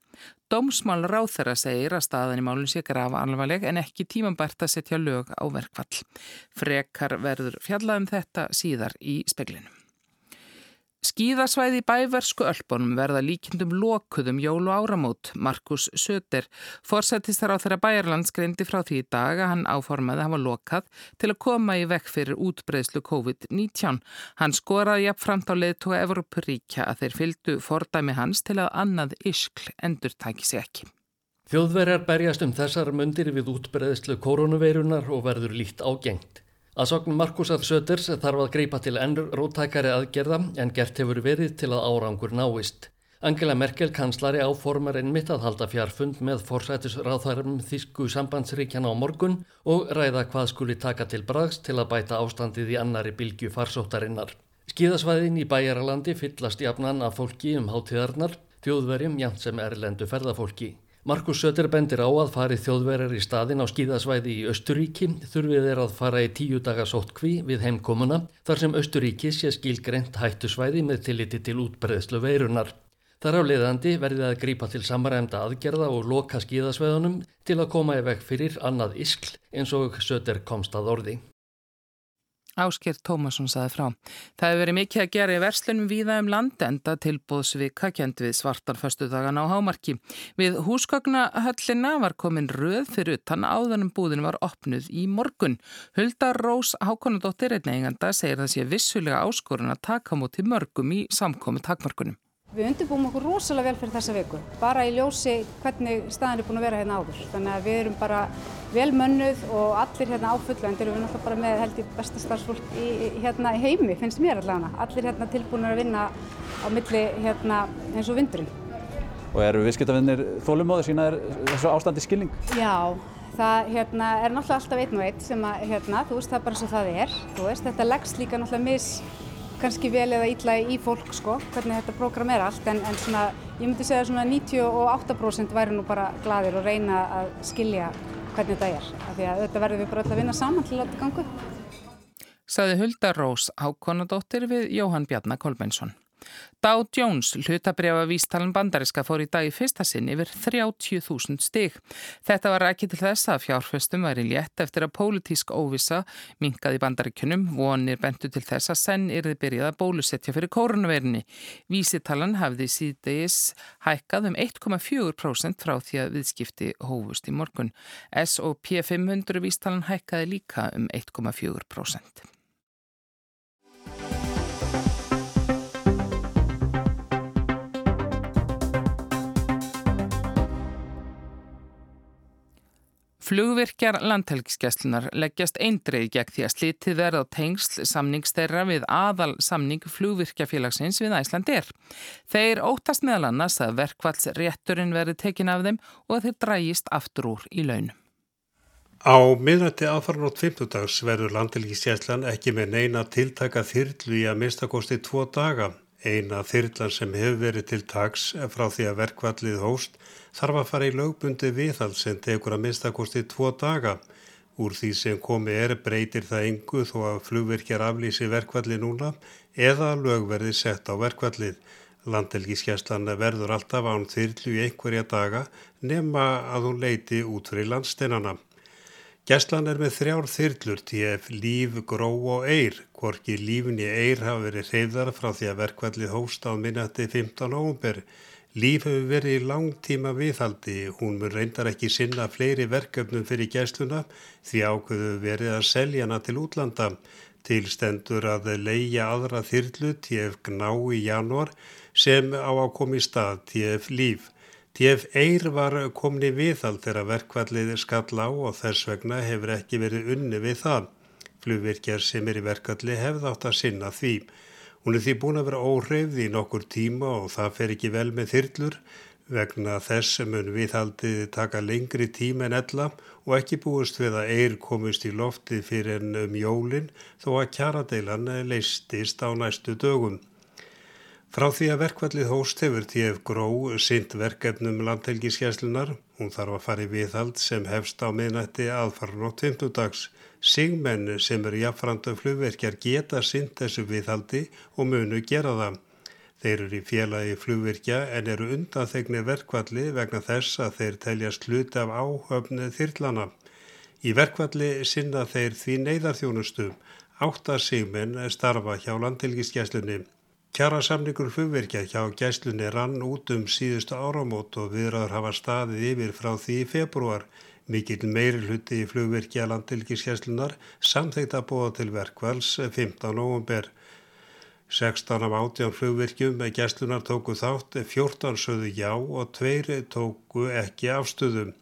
Dómsmál 0.54 1.08
ráþara 1.10 1.56
segir 1.58 1.96
að 1.98 2.06
staðan 2.06 2.44
í 2.44 2.46
málun 2.46 2.70
sé 2.70 2.84
grafa 2.86 3.24
alvarleg 3.26 3.64
en 3.66 3.82
ekki 3.82 4.06
tímambært 4.06 4.68
að 4.68 4.76
setja 4.76 5.02
lög 5.02 5.32
á 5.34 5.44
verkvall. 5.50 6.04
Frekar 6.54 7.18
verður 7.24 7.58
fjallað 7.64 8.04
um 8.04 8.12
þetta 8.12 8.50
síðar 8.54 9.00
í 9.02 9.24
speklinum. 9.30 9.83
Skíðasvæði 11.04 11.82
bæversku 11.84 12.46
öllbónum 12.48 12.94
verða 12.96 13.20
líkindum 13.20 13.74
lokuðum 13.76 14.38
jól 14.40 14.70
og 14.70 14.86
áramót. 14.86 15.34
Markus 15.36 15.90
Söder, 16.00 16.48
forsættistar 16.88 17.52
á 17.52 17.60
þeirra 17.60 17.78
bæjarlands, 17.84 18.32
greindi 18.32 18.64
frá 18.64 18.80
því 18.88 19.02
í 19.02 19.08
dag 19.12 19.42
að 19.44 19.52
hann 19.52 19.66
áformaði 19.68 20.24
að 20.24 20.30
hafa 20.30 20.40
lokað 20.46 20.88
til 21.20 21.32
að 21.34 21.42
koma 21.44 21.76
í 21.82 21.84
vekk 21.92 22.08
fyrir 22.14 22.40
útbreyslu 22.40 23.04
COVID-19. 23.10 24.00
Hann 24.40 24.56
skoraði 24.56 25.10
jafnframt 25.10 25.52
á 25.52 25.56
leðtóa 25.60 26.00
Evropuríkja 26.06 26.88
að 26.88 27.04
þeir 27.04 27.18
fylgdu 27.20 27.58
fordæmi 27.60 28.16
hans 28.16 28.46
til 28.48 28.62
að 28.64 28.72
annað 28.72 29.18
yskl 29.28 29.74
endur 29.84 30.16
tæki 30.16 30.48
sér 30.48 30.64
ekki. 30.64 30.88
Þjóðverjar 31.52 32.08
berjast 32.08 32.48
um 32.48 32.56
þessar 32.56 32.94
mundir 32.96 33.28
við 33.36 33.52
útbreyslu 33.52 34.16
koronaveirunar 34.24 35.12
og 35.12 35.28
verður 35.28 35.52
lít 35.60 35.84
ágengt. 35.84 36.43
Að 36.74 36.88
sogn 36.90 37.14
Markusar 37.14 37.62
Söders 37.62 38.08
þarf 38.10 38.40
að 38.48 38.48
greipa 38.56 38.80
til 38.82 38.96
ennur 38.98 39.28
rótækari 39.38 39.92
aðgerða 39.94 40.40
en 40.58 40.72
gert 40.74 40.98
hefur 40.98 41.20
verið 41.22 41.52
til 41.62 41.68
að 41.70 41.84
árangur 41.86 42.32
náist. 42.34 42.88
Angela 43.22 43.54
Merkel 43.54 43.92
kanslari 43.94 44.42
áformar 44.42 44.98
einmitt 44.98 45.30
að 45.30 45.46
halda 45.46 45.68
fjarfund 45.70 46.18
með 46.26 46.42
forsætisráðhærum 46.48 47.60
Þísku 47.70 48.08
sambandsríkjana 48.10 48.90
á 48.90 48.94
morgun 48.98 49.38
og 49.70 49.94
ræða 49.94 50.26
hvað 50.34 50.50
skuli 50.50 50.76
taka 50.82 51.06
til 51.06 51.22
braðs 51.30 51.62
til 51.62 51.78
að 51.78 51.92
bæta 51.94 52.18
ástandið 52.18 52.74
í 52.74 52.80
annari 52.82 53.14
bylgju 53.22 53.54
farsóttarinnar. 53.54 54.34
Skíðasvæðin 54.74 55.38
í 55.44 55.46
bæjaralandi 55.46 56.18
fyllast 56.18 56.66
jafnan 56.66 57.06
af 57.06 57.20
fólki 57.22 57.54
um 57.60 57.70
hátíðarnar, 57.70 58.34
þjóðverjum 58.66 59.22
jæmt 59.22 59.46
sem 59.46 59.62
erlendu 59.62 60.10
ferðafólki. 60.10 60.74
Markus 61.06 61.42
Söder 61.44 61.68
bendir 61.68 62.00
á 62.00 62.08
að 62.08 62.30
farið 62.32 62.62
þjóðverjar 62.64 63.14
í 63.18 63.18
staðin 63.20 63.60
á 63.60 63.68
skíðasvæði 63.68 64.36
í 64.40 64.46
Östuríki 64.48 65.10
þurfið 65.34 65.66
er 65.74 65.82
að 65.84 65.96
fara 65.98 66.22
í 66.24 66.30
tíu 66.32 66.62
daga 66.64 66.86
sótt 66.88 67.12
kví 67.18 67.34
við 67.44 67.66
heimkomuna 67.66 68.22
þar 68.48 68.62
sem 68.62 68.78
Östuríki 68.80 69.34
sé 69.36 69.52
skilgreynt 69.52 70.16
hættusvæði 70.22 70.86
með 70.88 71.02
tilliti 71.10 71.42
til 71.44 71.58
útbreðslu 71.66 72.24
veirunar. 72.24 72.72
Þar 73.20 73.40
á 73.40 73.42
leiðandi 73.50 73.98
verðið 74.00 74.30
að 74.30 74.40
grípa 74.46 74.72
til 74.72 74.84
samaræmda 74.88 75.44
aðgerða 75.44 75.92
og 75.92 76.08
loka 76.08 76.40
skíðasvæðunum 76.40 77.20
til 77.44 77.60
að 77.60 77.72
koma 77.76 78.00
í 78.00 78.08
veg 78.08 78.24
fyrir 78.24 78.56
annað 78.64 78.96
iskl 79.04 79.36
eins 79.52 79.76
og 79.76 80.00
Söder 80.00 80.40
komst 80.48 80.72
að 80.80 80.92
orði. 80.96 81.20
Ásker 82.60 82.98
Tómasson 83.02 83.50
saði 83.52 83.72
frá. 83.74 83.86
Það 84.38 84.52
hefur 84.52 84.62
verið 84.64 84.78
mikið 84.78 85.04
að 85.04 85.12
gera 85.16 85.36
í 85.36 85.42
verslunum 85.44 85.90
víða 85.90 86.18
um 86.22 86.32
landenda 86.32 86.96
tilbúðsvika 87.06 87.92
kent 87.98 88.24
við 88.24 88.36
svartan 88.38 88.80
föstudagan 88.80 89.42
á 89.42 89.44
hámarki. 89.50 89.98
Við 90.40 90.60
húsgagnahöllina 90.68 91.96
var 92.04 92.18
komin 92.18 92.50
röð 92.52 92.92
fyrir 92.96 93.20
utan 93.20 93.48
áðanum 93.48 93.94
búðin 93.94 94.26
var 94.26 94.40
opnuð 94.46 94.90
í 94.94 95.08
morgun. 95.10 95.60
Hulda 95.98 96.34
Rós 96.38 96.76
Hákonadóttir 96.82 97.58
einneiganda 97.58 98.14
segir 98.14 98.42
það 98.44 98.54
sé 98.56 98.68
vissulega 98.70 99.24
áskorun 99.26 99.74
að 99.74 99.86
taka 99.90 100.20
múti 100.20 100.46
mörgum 100.46 100.94
í 100.94 101.06
samkomi 101.14 101.64
takmörgunum. 101.64 102.20
Við 102.54 102.68
undirbúum 102.70 103.08
okkur 103.08 103.24
rosalega 103.26 103.72
vel 103.72 103.80
fyrir 103.82 103.94
þessa 103.96 104.14
viku, 104.14 104.40
bara 104.62 104.84
í 104.86 104.92
ljósi 104.94 105.40
hvernig 105.64 106.04
staðin 106.14 106.44
er 106.44 106.46
búin 106.46 106.60
að 106.60 106.66
vera 106.68 106.82
hérna 106.84 107.00
áður. 107.00 107.22
Þannig 107.32 107.50
að 107.50 107.64
við 107.66 107.78
erum 107.80 107.96
bara 107.98 108.20
vel 108.76 108.86
mönnuð 108.94 109.42
og 109.58 109.72
allir 109.82 110.12
hérna 110.14 110.34
áfullu, 110.36 110.68
en 110.70 110.78
erum 110.78 110.94
við 110.94 111.02
náttúrulega 111.02 111.24
bara 111.26 111.40
með 111.42 111.64
held 111.64 111.82
í 111.82 111.86
besta 111.98 112.22
starfsfólk 112.22 112.76
í, 112.78 112.92
hérna 113.24 113.56
í 113.58 113.64
heimi, 113.64 113.96
finnst 113.98 114.22
mér 114.22 114.44
allavega. 114.44 114.70
Allir 114.86 115.10
hérna 115.10 115.30
tilbúin 115.34 115.66
að 115.66 115.82
vinna 115.82 116.06
á 116.14 116.68
milli 116.78 117.04
hérna 117.26 117.64
eins 117.96 118.14
og 118.14 118.22
vindurinn. 118.22 118.54
Og 119.34 119.42
eru 119.48 119.66
viðskiptavinnir 119.66 120.24
þólumóður 120.46 120.92
sína 120.92 121.10
þessu 121.56 121.74
ástandi 121.74 122.06
skilning? 122.06 122.30
Já, 122.54 122.94
það 123.34 123.74
hérna, 123.80 124.14
er 124.22 124.38
náttúrulega 124.38 124.62
alltaf 124.62 124.86
einn 124.86 125.02
og 125.02 125.06
einn 125.10 125.26
sem 125.26 125.50
að, 125.50 125.68
hérna, 125.74 126.06
þú 126.06 126.22
veist 126.22 126.38
það 126.38 126.48
bara 126.52 126.62
svo 126.62 126.70
það 126.78 126.96
er. 127.02 127.20
Veist, 127.42 127.66
þetta 127.66 127.90
leggst 127.90 128.22
líka 128.22 128.38
náttúrulega 128.38 128.70
mis 128.70 128.92
kannski 129.64 129.92
vel 129.94 130.10
eða 130.12 130.28
ítla 130.28 130.58
í 130.60 130.78
fólk 130.82 131.14
sko, 131.16 131.38
hvernig 131.54 131.80
þetta 131.80 131.96
prógram 131.96 132.34
er 132.36 132.44
allt 132.44 132.68
en, 132.68 132.82
en 132.84 133.00
svona, 133.00 133.24
ég 133.62 133.64
myndi 133.64 133.88
segja 133.88 134.04
svona 134.10 134.26
98% 134.28 135.56
væri 135.56 135.78
nú 135.78 135.86
bara 135.88 136.10
gladir 136.26 136.58
og 136.60 136.68
reyna 136.68 137.06
að 137.22 137.32
skilja 137.48 137.90
hvernig 138.36 138.58
þetta 138.58 138.72
er. 138.76 138.92
Af 139.08 139.18
því 139.18 139.28
að 139.32 139.44
þetta 139.46 139.64
verður 139.64 139.84
við 139.84 139.92
bara 139.94 140.04
öll 140.04 140.12
að 140.12 140.22
vinna 140.22 140.38
saman 140.38 140.68
til 140.68 140.82
þetta 140.82 141.02
gangu. 141.02 141.28
Saði 142.54 142.80
Hulda 142.82 143.14
Rós 143.16 143.50
Hákonadóttir 143.62 144.50
við 144.52 144.68
Jóhann 144.76 145.08
Bjarnar 145.10 145.40
Kolbensson. 145.42 145.96
Dow 146.64 146.86
Jones, 146.96 147.34
hlutabrjáfa 147.44 148.06
vístalan 148.08 148.54
bandariska, 148.56 149.04
fór 149.04 149.26
í 149.26 149.28
dag 149.28 149.50
í 149.50 149.52
fyrsta 149.52 149.84
sinn 149.84 150.08
yfir 150.14 150.30
30.000 150.32 151.44
stig. 151.44 151.76
Þetta 152.24 152.54
var 152.54 152.64
ekki 152.70 152.88
til 152.88 153.00
þess 153.02 153.28
að 153.34 153.42
fjárföstum 153.48 154.08
væri 154.08 154.24
létt 154.30 154.64
eftir 154.64 154.86
að 154.88 154.94
pólitísk 154.96 155.52
óvisa 155.52 156.04
minkaði 156.40 156.80
bandarikunum, 156.80 157.46
vonir 157.58 158.00
bentu 158.00 158.32
til 158.32 158.46
þess 158.48 158.72
að 158.72 158.80
senn 158.80 159.10
yrði 159.12 159.36
byrjað 159.44 159.74
að 159.74 159.80
bólusetja 159.84 160.36
fyrir 160.36 160.54
kórunverðinni. 160.56 161.26
Vísitalan 161.68 162.38
hafði 162.40 162.70
síðdeis 162.72 163.40
hækkað 163.84 164.32
um 164.32 164.40
1,4% 164.48 165.68
frá 165.68 165.76
því 165.84 166.04
að 166.06 166.20
viðskipti 166.20 166.76
hófust 166.80 167.28
í 167.28 167.36
morgun. 167.36 167.74
S&P 168.24 168.80
500 168.88 169.44
vístalan 169.44 169.84
hækkaði 169.92 170.32
líka 170.38 170.72
um 170.78 170.88
1,4%. 170.96 172.33
Flugvirkjar 183.24 184.02
landhelgiskeslunar 184.04 185.06
leggjast 185.16 185.56
eindreið 185.64 186.10
gegn 186.12 186.32
því 186.36 186.44
að 186.44 186.52
slitið 186.52 186.98
verða 186.98 187.22
tengsl 187.32 187.86
samningsteirra 187.88 188.66
við 188.68 188.84
aðal 188.92 189.38
samning 189.40 189.84
flugvirkjafélagsins 189.88 191.00
við 191.00 191.16
Æslandir. 191.22 191.70
Þeir 192.28 192.60
óttast 192.68 193.06
meðal 193.08 193.30
annars 193.30 193.62
að 193.64 193.78
verkvalls 193.80 194.28
verði 194.36 195.16
tekin 195.16 195.52
af 195.54 195.64
þeim 195.64 195.80
og 196.10 196.18
að 196.18 196.26
þeir 196.26 196.36
drægist 196.46 196.92
aftur 196.92 197.30
úr 197.32 197.46
í 197.52 197.64
launum. 197.64 197.96
Á 199.04 199.16
miðnætti 199.40 199.88
aðfarnótt 199.88 200.40
15 200.40 200.70
dags 200.76 200.98
verður 201.04 201.32
landhelgiskeslan 201.36 202.26
ekki 202.28 202.52
með 202.56 202.76
neina 202.76 203.06
tiltaka 203.08 203.64
þyrlu 203.64 204.20
í 204.20 204.26
að 204.32 204.42
mistakosti 204.44 205.00
tvo 205.04 205.24
daga. 205.32 205.72
Eina 206.04 206.44
þyrlan 206.44 206.92
sem 206.92 207.16
hefur 207.16 207.40
verið 207.40 207.70
til 207.72 207.82
tags 207.88 208.34
frá 208.52 208.68
því 208.68 208.90
að 208.92 209.00
verkvallið 209.00 209.64
hóst 209.64 209.96
þarf 210.34 210.60
að 210.62 210.70
fara 210.72 210.90
í 210.90 210.96
lögbundi 210.98 211.52
viðhald 211.54 211.98
sem 212.00 212.18
tekur 212.18 212.56
að 212.58 212.66
mistakosti 212.68 213.24
tvo 213.30 213.52
daga. 213.60 214.00
Úr 214.62 214.76
því 214.78 214.92
sem 214.98 215.22
komi 215.22 215.54
er 215.58 215.76
breytir 215.86 216.26
það 216.30 216.48
engu 216.50 216.84
þó 216.86 216.98
að 217.12 217.24
flugverkjar 217.28 217.86
aflýsi 217.88 218.30
verkvallið 218.30 218.84
núna 218.84 219.14
eða 219.70 219.94
lög 219.98 220.28
verði 220.30 220.54
sett 220.58 220.90
á 220.90 220.94
verkvallið. 220.98 221.58
Landhelgiskeslan 222.06 223.08
verður 223.18 223.54
alltaf 223.56 223.86
án 223.88 224.06
þyrlu 224.12 224.58
í 224.58 224.64
einhverja 224.66 225.06
daga 225.10 225.46
nema 225.82 226.26
að 226.54 226.68
hún 226.68 226.82
leiti 226.84 227.22
út 227.24 227.50
fyrir 227.50 227.70
landsteinana. 227.72 228.36
Gæslan 229.24 229.70
er 229.72 229.78
með 229.80 229.94
þrjár 229.96 230.26
þyrlur 230.28 230.82
TF 230.84 231.30
Líf, 231.32 231.78
Gró 231.88 232.10
og 232.36 232.48
Eyr. 232.52 232.76
Hvorki 232.92 233.38
lífinni 233.40 233.86
Eyr 233.88 234.20
hafa 234.20 234.50
verið 234.50 234.72
hreyðar 234.74 235.14
frá 235.16 235.30
því 235.32 235.48
að 235.48 235.62
verkvallið 235.62 236.12
hósta 236.12 236.52
á 236.52 236.60
minnati 236.60 237.08
15. 237.08 237.56
óumber. 237.56 238.02
Líf 238.54 238.84
hefur 238.86 239.06
verið 239.10 239.36
í 239.40 239.46
langtíma 239.50 240.12
viðhaldi. 240.14 240.74
Hún 241.00 241.16
mun 241.18 241.32
reyndar 241.34 241.72
ekki 241.72 241.88
sinna 241.90 242.28
fleiri 242.30 242.68
verkefnum 242.70 243.24
fyrir 243.26 243.50
gæsluna 243.50 244.04
því 244.46 244.62
ákveðu 244.68 245.08
verið 245.24 245.54
að 245.56 245.64
selja 245.70 246.06
hana 246.06 246.20
til 246.22 246.36
útlanda. 246.44 246.92
Tilstendur 247.44 248.28
að 248.30 248.52
leia 248.62 249.08
aðra 249.16 249.42
þyrlu 249.48 249.96
TF 250.06 250.38
Gná 250.46 250.70
í 250.94 251.02
janúar 251.02 251.50
sem 252.06 252.30
á 252.38 252.54
að 252.54 252.72
komi 252.78 253.02
stað 253.02 253.42
TF 253.50 253.90
Líf. 253.90 254.30
TF 254.78 255.10
Eir 255.18 255.50
var 255.58 255.80
komni 255.98 256.30
viðhald 256.38 256.86
þegar 256.86 257.10
verkvallið 257.10 257.76
skall 257.82 258.22
á 258.22 258.30
og 258.30 258.54
þess 258.62 258.86
vegna 258.92 259.24
hefur 259.26 259.58
ekki 259.58 259.82
verið 259.82 260.14
unni 260.14 260.46
við 260.46 260.62
það. 260.62 260.88
Flugvirkjar 261.42 262.06
sem 262.06 262.30
er 262.30 262.38
í 262.38 262.46
verkvalli 262.46 263.02
hefði 263.02 263.32
átt 263.34 263.50
að 263.50 263.62
sinna 263.64 263.90
því. 263.90 264.16
Hún 264.84 264.98
er 264.98 265.04
því 265.06 265.14
búin 265.20 265.40
að 265.40 265.48
vera 265.48 265.64
óhreyfði 265.64 266.28
í 266.28 266.32
nokkur 266.34 266.68
tíma 266.76 267.10
og 267.22 267.32
það 267.32 267.54
fer 267.58 267.74
ekki 267.76 267.92
vel 267.94 268.10
með 268.16 268.32
þyrlur 268.34 268.80
vegna 269.34 269.78
þess 269.80 270.20
mun 270.28 270.50
viðhaldið 270.52 271.22
taka 271.32 271.62
lengri 271.64 272.10
tíma 272.12 272.50
en 272.50 272.58
ella 272.58 272.90
og 273.24 273.38
ekki 273.38 273.62
búist 273.64 274.00
við 274.02 274.18
að 274.20 274.34
Eir 274.36 274.58
komist 274.66 275.06
í 275.08 275.14
lofti 275.16 275.62
fyrir 275.64 276.04
en 276.04 276.20
um 276.26 276.36
jólinn 276.36 276.92
þó 277.24 277.30
að 277.40 277.54
kjaradeilan 277.58 278.28
leistist 278.50 279.24
á 279.24 279.32
næstu 279.32 279.78
dögum. 279.80 280.20
Frá 281.34 281.48
því 281.50 281.68
að 281.74 281.80
verkvallið 281.82 282.28
hóst 282.30 282.60
hefur 282.62 282.84
TF 282.86 283.24
Gró 283.26 283.48
synd 283.82 284.12
verkefnum 284.20 284.84
landhelgiskeslunar. 284.86 285.96
Hún 286.20 286.30
þarf 286.36 286.60
að 286.60 286.66
fara 286.68 286.84
í 286.84 286.92
viðhald 286.92 287.40
sem 287.42 287.66
hefst 287.66 288.04
á 288.06 288.14
miðnætti 288.14 288.68
aðfarn 288.70 289.24
og 289.26 289.34
20 289.42 289.72
dags. 289.74 290.04
Sigmenn 290.44 291.20
sem 291.24 291.46
eru 291.48 291.60
jafnframtöf 291.62 292.18
flugverkjar 292.20 292.76
geta 292.86 293.22
synd 293.24 293.54
þessu 293.60 293.86
viðhaldi 293.88 294.42
og 294.76 294.90
munu 294.92 295.22
gera 295.30 295.54
það. 295.60 295.78
Þeir 296.44 296.64
eru 296.66 296.76
í 296.76 296.82
félagi 296.90 297.36
flugverkja 297.40 298.00
en 298.18 298.32
eru 298.34 298.50
undanþegni 298.58 299.22
verkvalli 299.30 299.86
vegna 299.96 300.20
þess 300.26 300.60
að 300.66 300.74
þeir 300.80 300.98
teljast 301.06 301.48
hluti 301.48 301.80
af 301.80 301.94
áhöfnu 302.02 302.68
þyrlana. 302.76 303.30
Í 304.04 304.12
verkvalli 304.18 304.68
sinna 304.84 305.24
þeir 305.34 305.56
því 305.62 305.78
neyðarþjónustum. 305.86 306.74
Átta 307.24 307.56
sigmenn 307.68 308.20
starfa 308.36 308.76
hjá 308.84 308.98
landhelgiskeslunin. 309.00 310.04
Kjarasamningur 310.54 311.32
flugverkja 311.32 311.86
hjá 311.88 312.02
gæslunni 312.20 312.68
rann 312.76 313.00
út 313.02 313.32
um 313.32 313.48
síðustu 313.48 313.96
áramót 313.96 314.60
og 314.60 314.76
viðraður 314.76 315.16
hafa 315.16 315.32
staðið 315.40 315.88
yfir 315.94 316.12
frá 316.20 316.34
því 316.36 316.60
í 316.66 316.68
februar. 316.76 317.24
Mikill 317.72 318.10
meiri 318.12 318.42
hluti 318.44 318.82
í 318.84 318.88
flugverkja 318.92 319.46
landilgiskeslunar 319.48 320.58
samþeitt 320.84 321.36
að 321.38 321.46
búa 321.52 321.70
til 321.78 321.94
verkvals 321.96 322.50
15. 322.60 323.14
november. 323.16 323.70
16 324.74 325.24
af 325.28 325.36
18 325.38 325.72
flugverkjum 325.78 326.36
með 326.42 326.56
gæslunar 326.60 327.04
tóku 327.08 327.36
þátt, 327.40 327.78
14 327.88 328.40
sögðu 328.44 328.72
já 328.74 328.92
og 328.92 329.32
2 329.38 329.84
tóku 329.96 330.50
ekki 330.50 330.92
afstöðum. 330.92 331.54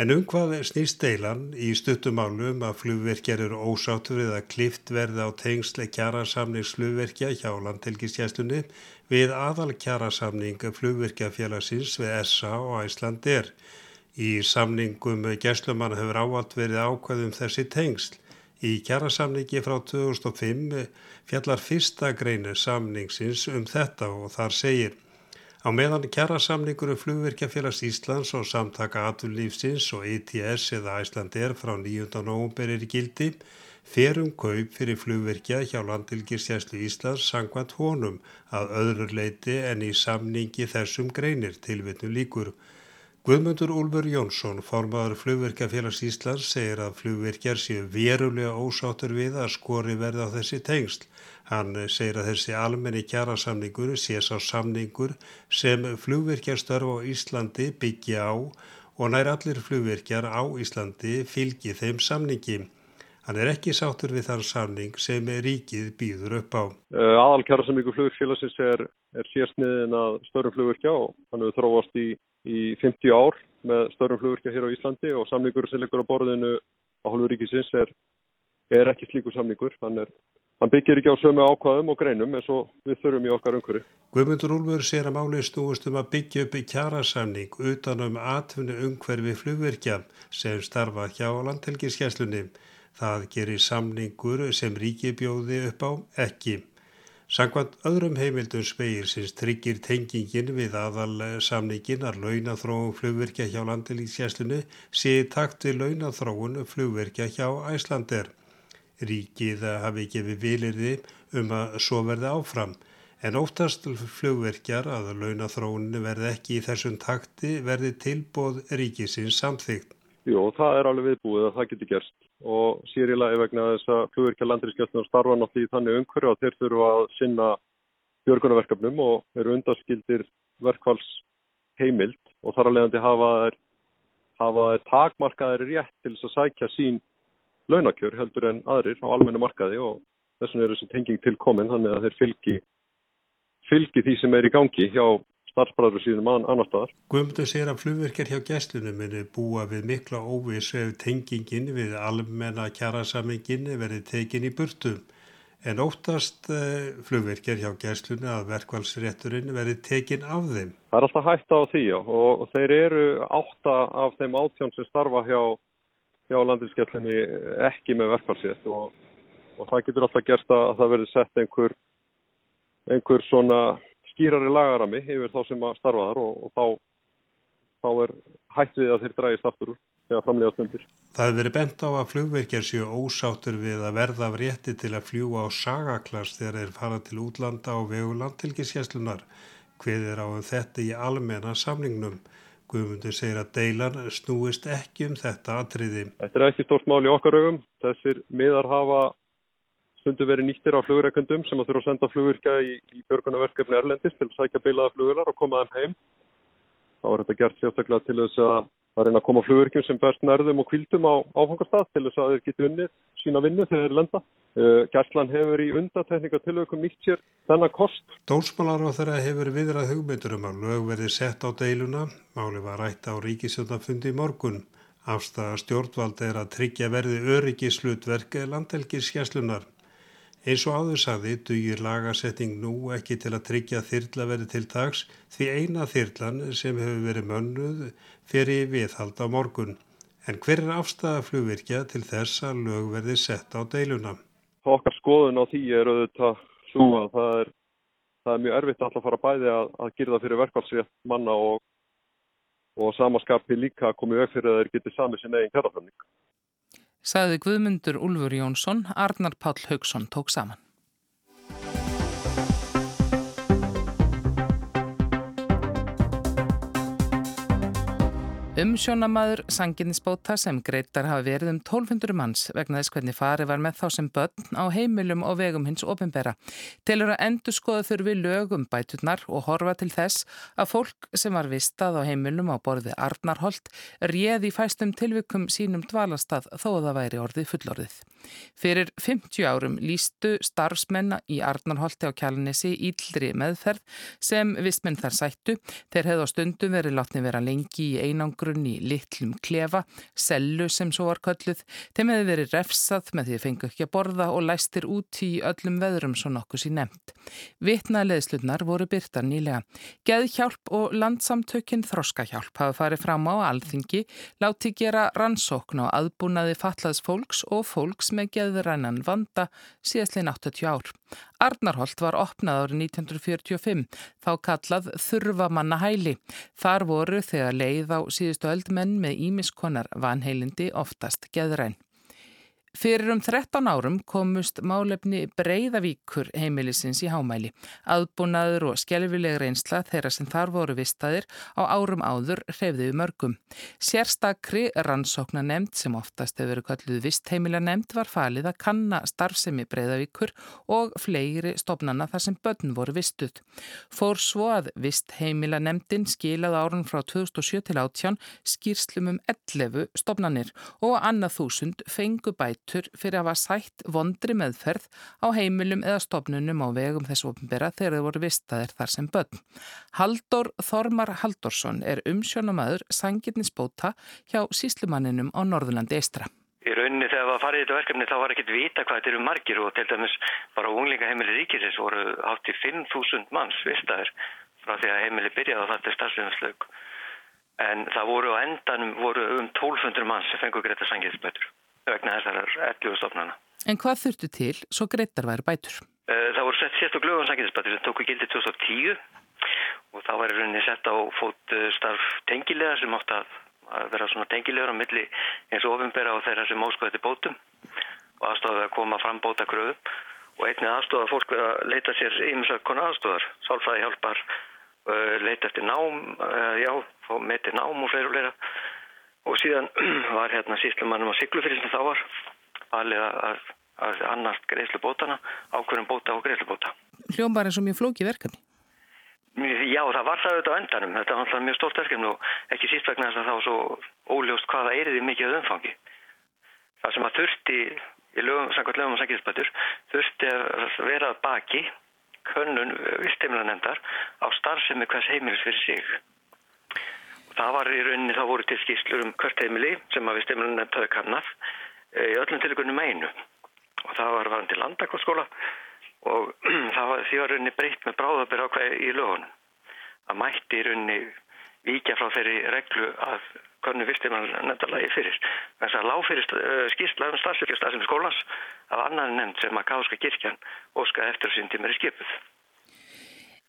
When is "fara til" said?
186.76-187.18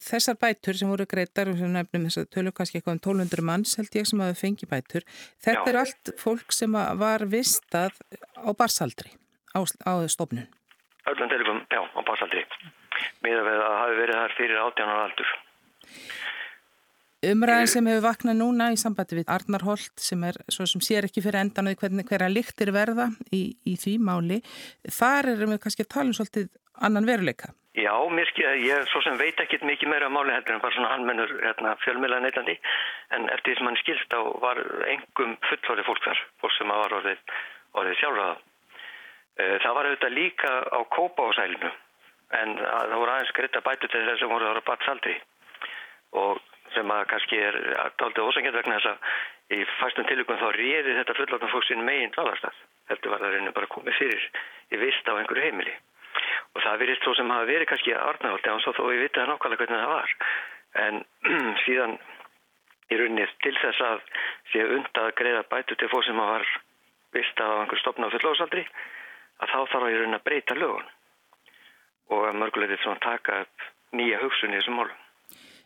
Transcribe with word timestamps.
Þessar 0.04 0.36
bætur 0.42 0.76
sem 0.76 0.90
voru 0.92 1.06
greitar 1.08 1.48
og 1.52 1.60
sem 1.60 1.72
nefnum 1.72 2.08
þess 2.10 2.20
að 2.20 2.32
tölur 2.36 2.56
kannski 2.58 2.80
eitthvað 2.80 2.98
um 2.98 3.02
1200 3.04 3.46
manns 3.48 3.78
held 3.80 3.96
ég 3.96 4.10
sem 4.10 4.24
að 4.24 4.34
þau 4.34 4.42
fengi 4.42 4.68
bætur. 4.70 5.06
Þetta 5.46 5.64
Já. 5.64 5.70
er 5.72 5.80
allt 5.84 6.12
fólk 6.20 6.56
sem 6.56 6.76
var 7.04 7.24
vistað 7.32 7.96
á 8.36 8.52
barsaldri 8.52 9.14
á, 9.56 9.60
á 9.64 9.94
stofnun. 10.12 10.50
Öllum 11.08 11.32
tilum, 11.32 11.64
já, 11.72 11.80
á 11.80 12.00
barsaldri. 12.08 12.44
Miða 13.24 13.48
við 13.48 13.64
að 13.64 13.80
hafi 13.80 13.98
verið 14.02 14.20
þar 14.20 14.38
fyrir 14.38 14.62
18 14.66 14.92
ára 14.92 15.08
aldur. 15.08 15.34
Umræðin 17.24 17.70
sem 17.72 17.88
hefur 17.88 18.04
vaknað 18.04 18.40
núna 18.42 18.66
í 18.74 18.78
sambandi 18.80 19.22
við 19.22 19.30
Arnar 19.32 19.64
Holt 19.64 20.02
sem 20.04 20.24
er 20.28 20.36
svo 20.52 20.66
sem 20.68 20.84
sér 20.84 21.08
ekki 21.08 21.24
fyrir 21.24 21.40
endan 21.40 21.72
og 21.72 21.80
hvernig 21.80 22.08
hverja 22.10 22.28
líktir 22.28 22.74
verða 22.76 23.08
í, 23.32 23.56
í 23.64 23.78
því 23.80 23.96
máli, 24.04 24.42
þar 24.92 25.32
erum 25.38 25.56
við 25.56 25.62
kannski 25.64 25.86
að 25.86 25.94
tala 25.96 26.12
um 26.12 26.18
svolítið 26.18 26.50
annan 26.84 27.08
veruleika. 27.08 27.54
Já, 27.84 27.94
mér 28.16 28.30
skilja, 28.30 28.54
ég 28.64 28.86
svo 28.92 29.02
sem 29.04 29.18
veit 29.20 29.40
ekki 29.44 29.60
mikið 29.66 29.90
meira 29.92 30.08
um 30.08 30.16
máli 30.16 30.32
heldur 30.32 30.56
en 30.56 30.62
bara 30.64 30.76
svona 30.76 30.92
hannmennur 30.94 31.32
hérna, 31.42 31.74
fjölmjöla 31.84 32.22
neitlandi 32.24 32.56
en 33.16 33.28
eftir 33.34 33.52
því 33.52 33.60
sem 33.60 33.70
hann 33.70 33.80
skilst 33.82 34.16
á 34.16 34.22
var 34.44 34.62
engum 34.94 35.36
fullorði 35.50 35.86
fólk 35.90 36.06
þar, 36.06 36.22
fólk 36.44 36.56
sem 36.56 36.72
var 36.72 36.96
orðið, 37.00 37.24
orðið 37.82 38.00
sjálfraða. 38.00 38.38
Eh, 39.34 39.56
það 39.66 39.76
var 39.78 39.90
auðvitað 39.90 40.18
líka 40.20 40.54
á 40.70 40.80
kópa 40.96 41.28
á 41.28 41.32
sælinu 41.40 41.72
en 42.40 42.56
það 42.62 42.98
voru 43.02 43.14
aðeins 43.16 43.32
skritta 43.34 43.66
bætu 43.68 43.90
til 43.90 44.04
þess 44.08 44.26
að 44.26 44.34
voru 44.34 44.50
ára 44.50 44.66
batsaldri 44.70 45.16
og 46.24 46.42
sem 46.74 46.94
að 46.94 47.08
kannski 47.12 47.40
er 47.50 47.58
aldrei 47.84 48.24
ósangjönd 48.24 48.60
vegna 48.62 48.80
þess 48.80 48.94
að 48.94 49.58
í 49.58 49.66
fastum 49.80 50.08
tilvíkun 50.10 50.40
þá 50.42 50.50
réði 50.56 50.96
þetta 51.00 51.18
fullokna 51.18 51.52
fólk 51.52 51.68
sín 51.68 51.84
megin 51.86 52.14
dvalarstað. 52.16 52.62
Heldur 52.92 53.14
var 53.14 53.26
það 53.26 53.36
reynir 53.36 53.56
bara 53.58 53.74
komið 53.74 53.98
fyrir 54.00 54.30
í 54.72 54.80
vist 54.82 55.10
á 55.10 55.14
einhverju 55.18 55.50
heimili. 55.50 55.76
Og 56.54 56.62
það 56.62 56.82
verist 56.84 57.06
svo 57.06 57.16
sem 57.18 57.32
hafa 57.34 57.50
verið 57.50 57.70
kannski 57.70 57.96
aðarnavaldi 57.98 58.52
án 58.52 58.62
svo 58.62 58.74
þó 58.78 58.84
ég 58.94 59.06
viti 59.06 59.20
það 59.20 59.32
nákvæmlega 59.32 59.62
hvernig 59.64 59.82
það 59.82 59.94
var. 59.94 60.18
En 60.84 61.00
síðan 61.66 61.96
í 62.94 63.00
rauninni 63.00 63.28
til 63.46 63.56
þess 63.62 63.86
að 63.88 64.04
sé 64.52 64.66
undað 64.76 65.08
að 65.10 65.16
greiða 65.22 65.46
bætu 65.50 65.78
til 65.80 65.90
fólk 65.92 66.06
sem 66.08 66.20
var 66.20 66.46
vist 67.14 67.42
á 67.42 67.48
einhverju 67.62 67.82
stopna 67.82 68.10
á 68.10 68.14
fullóðsaldri 68.14 68.66
að 69.42 69.54
þá 69.54 69.60
þarf 69.74 69.88
í 69.90 69.98
rauninni 69.98 70.20
að 70.20 70.28
breyta 70.28 70.58
lögun 70.58 70.92
og 72.14 72.28
að 72.28 72.40
mörgulegðið 72.42 72.84
svona 72.84 73.02
taka 73.04 73.44
upp 73.46 73.68
nýja 73.98 74.22
hugsun 74.22 74.54
í 74.54 74.60
þessum 74.60 74.80
málum. 74.82 75.00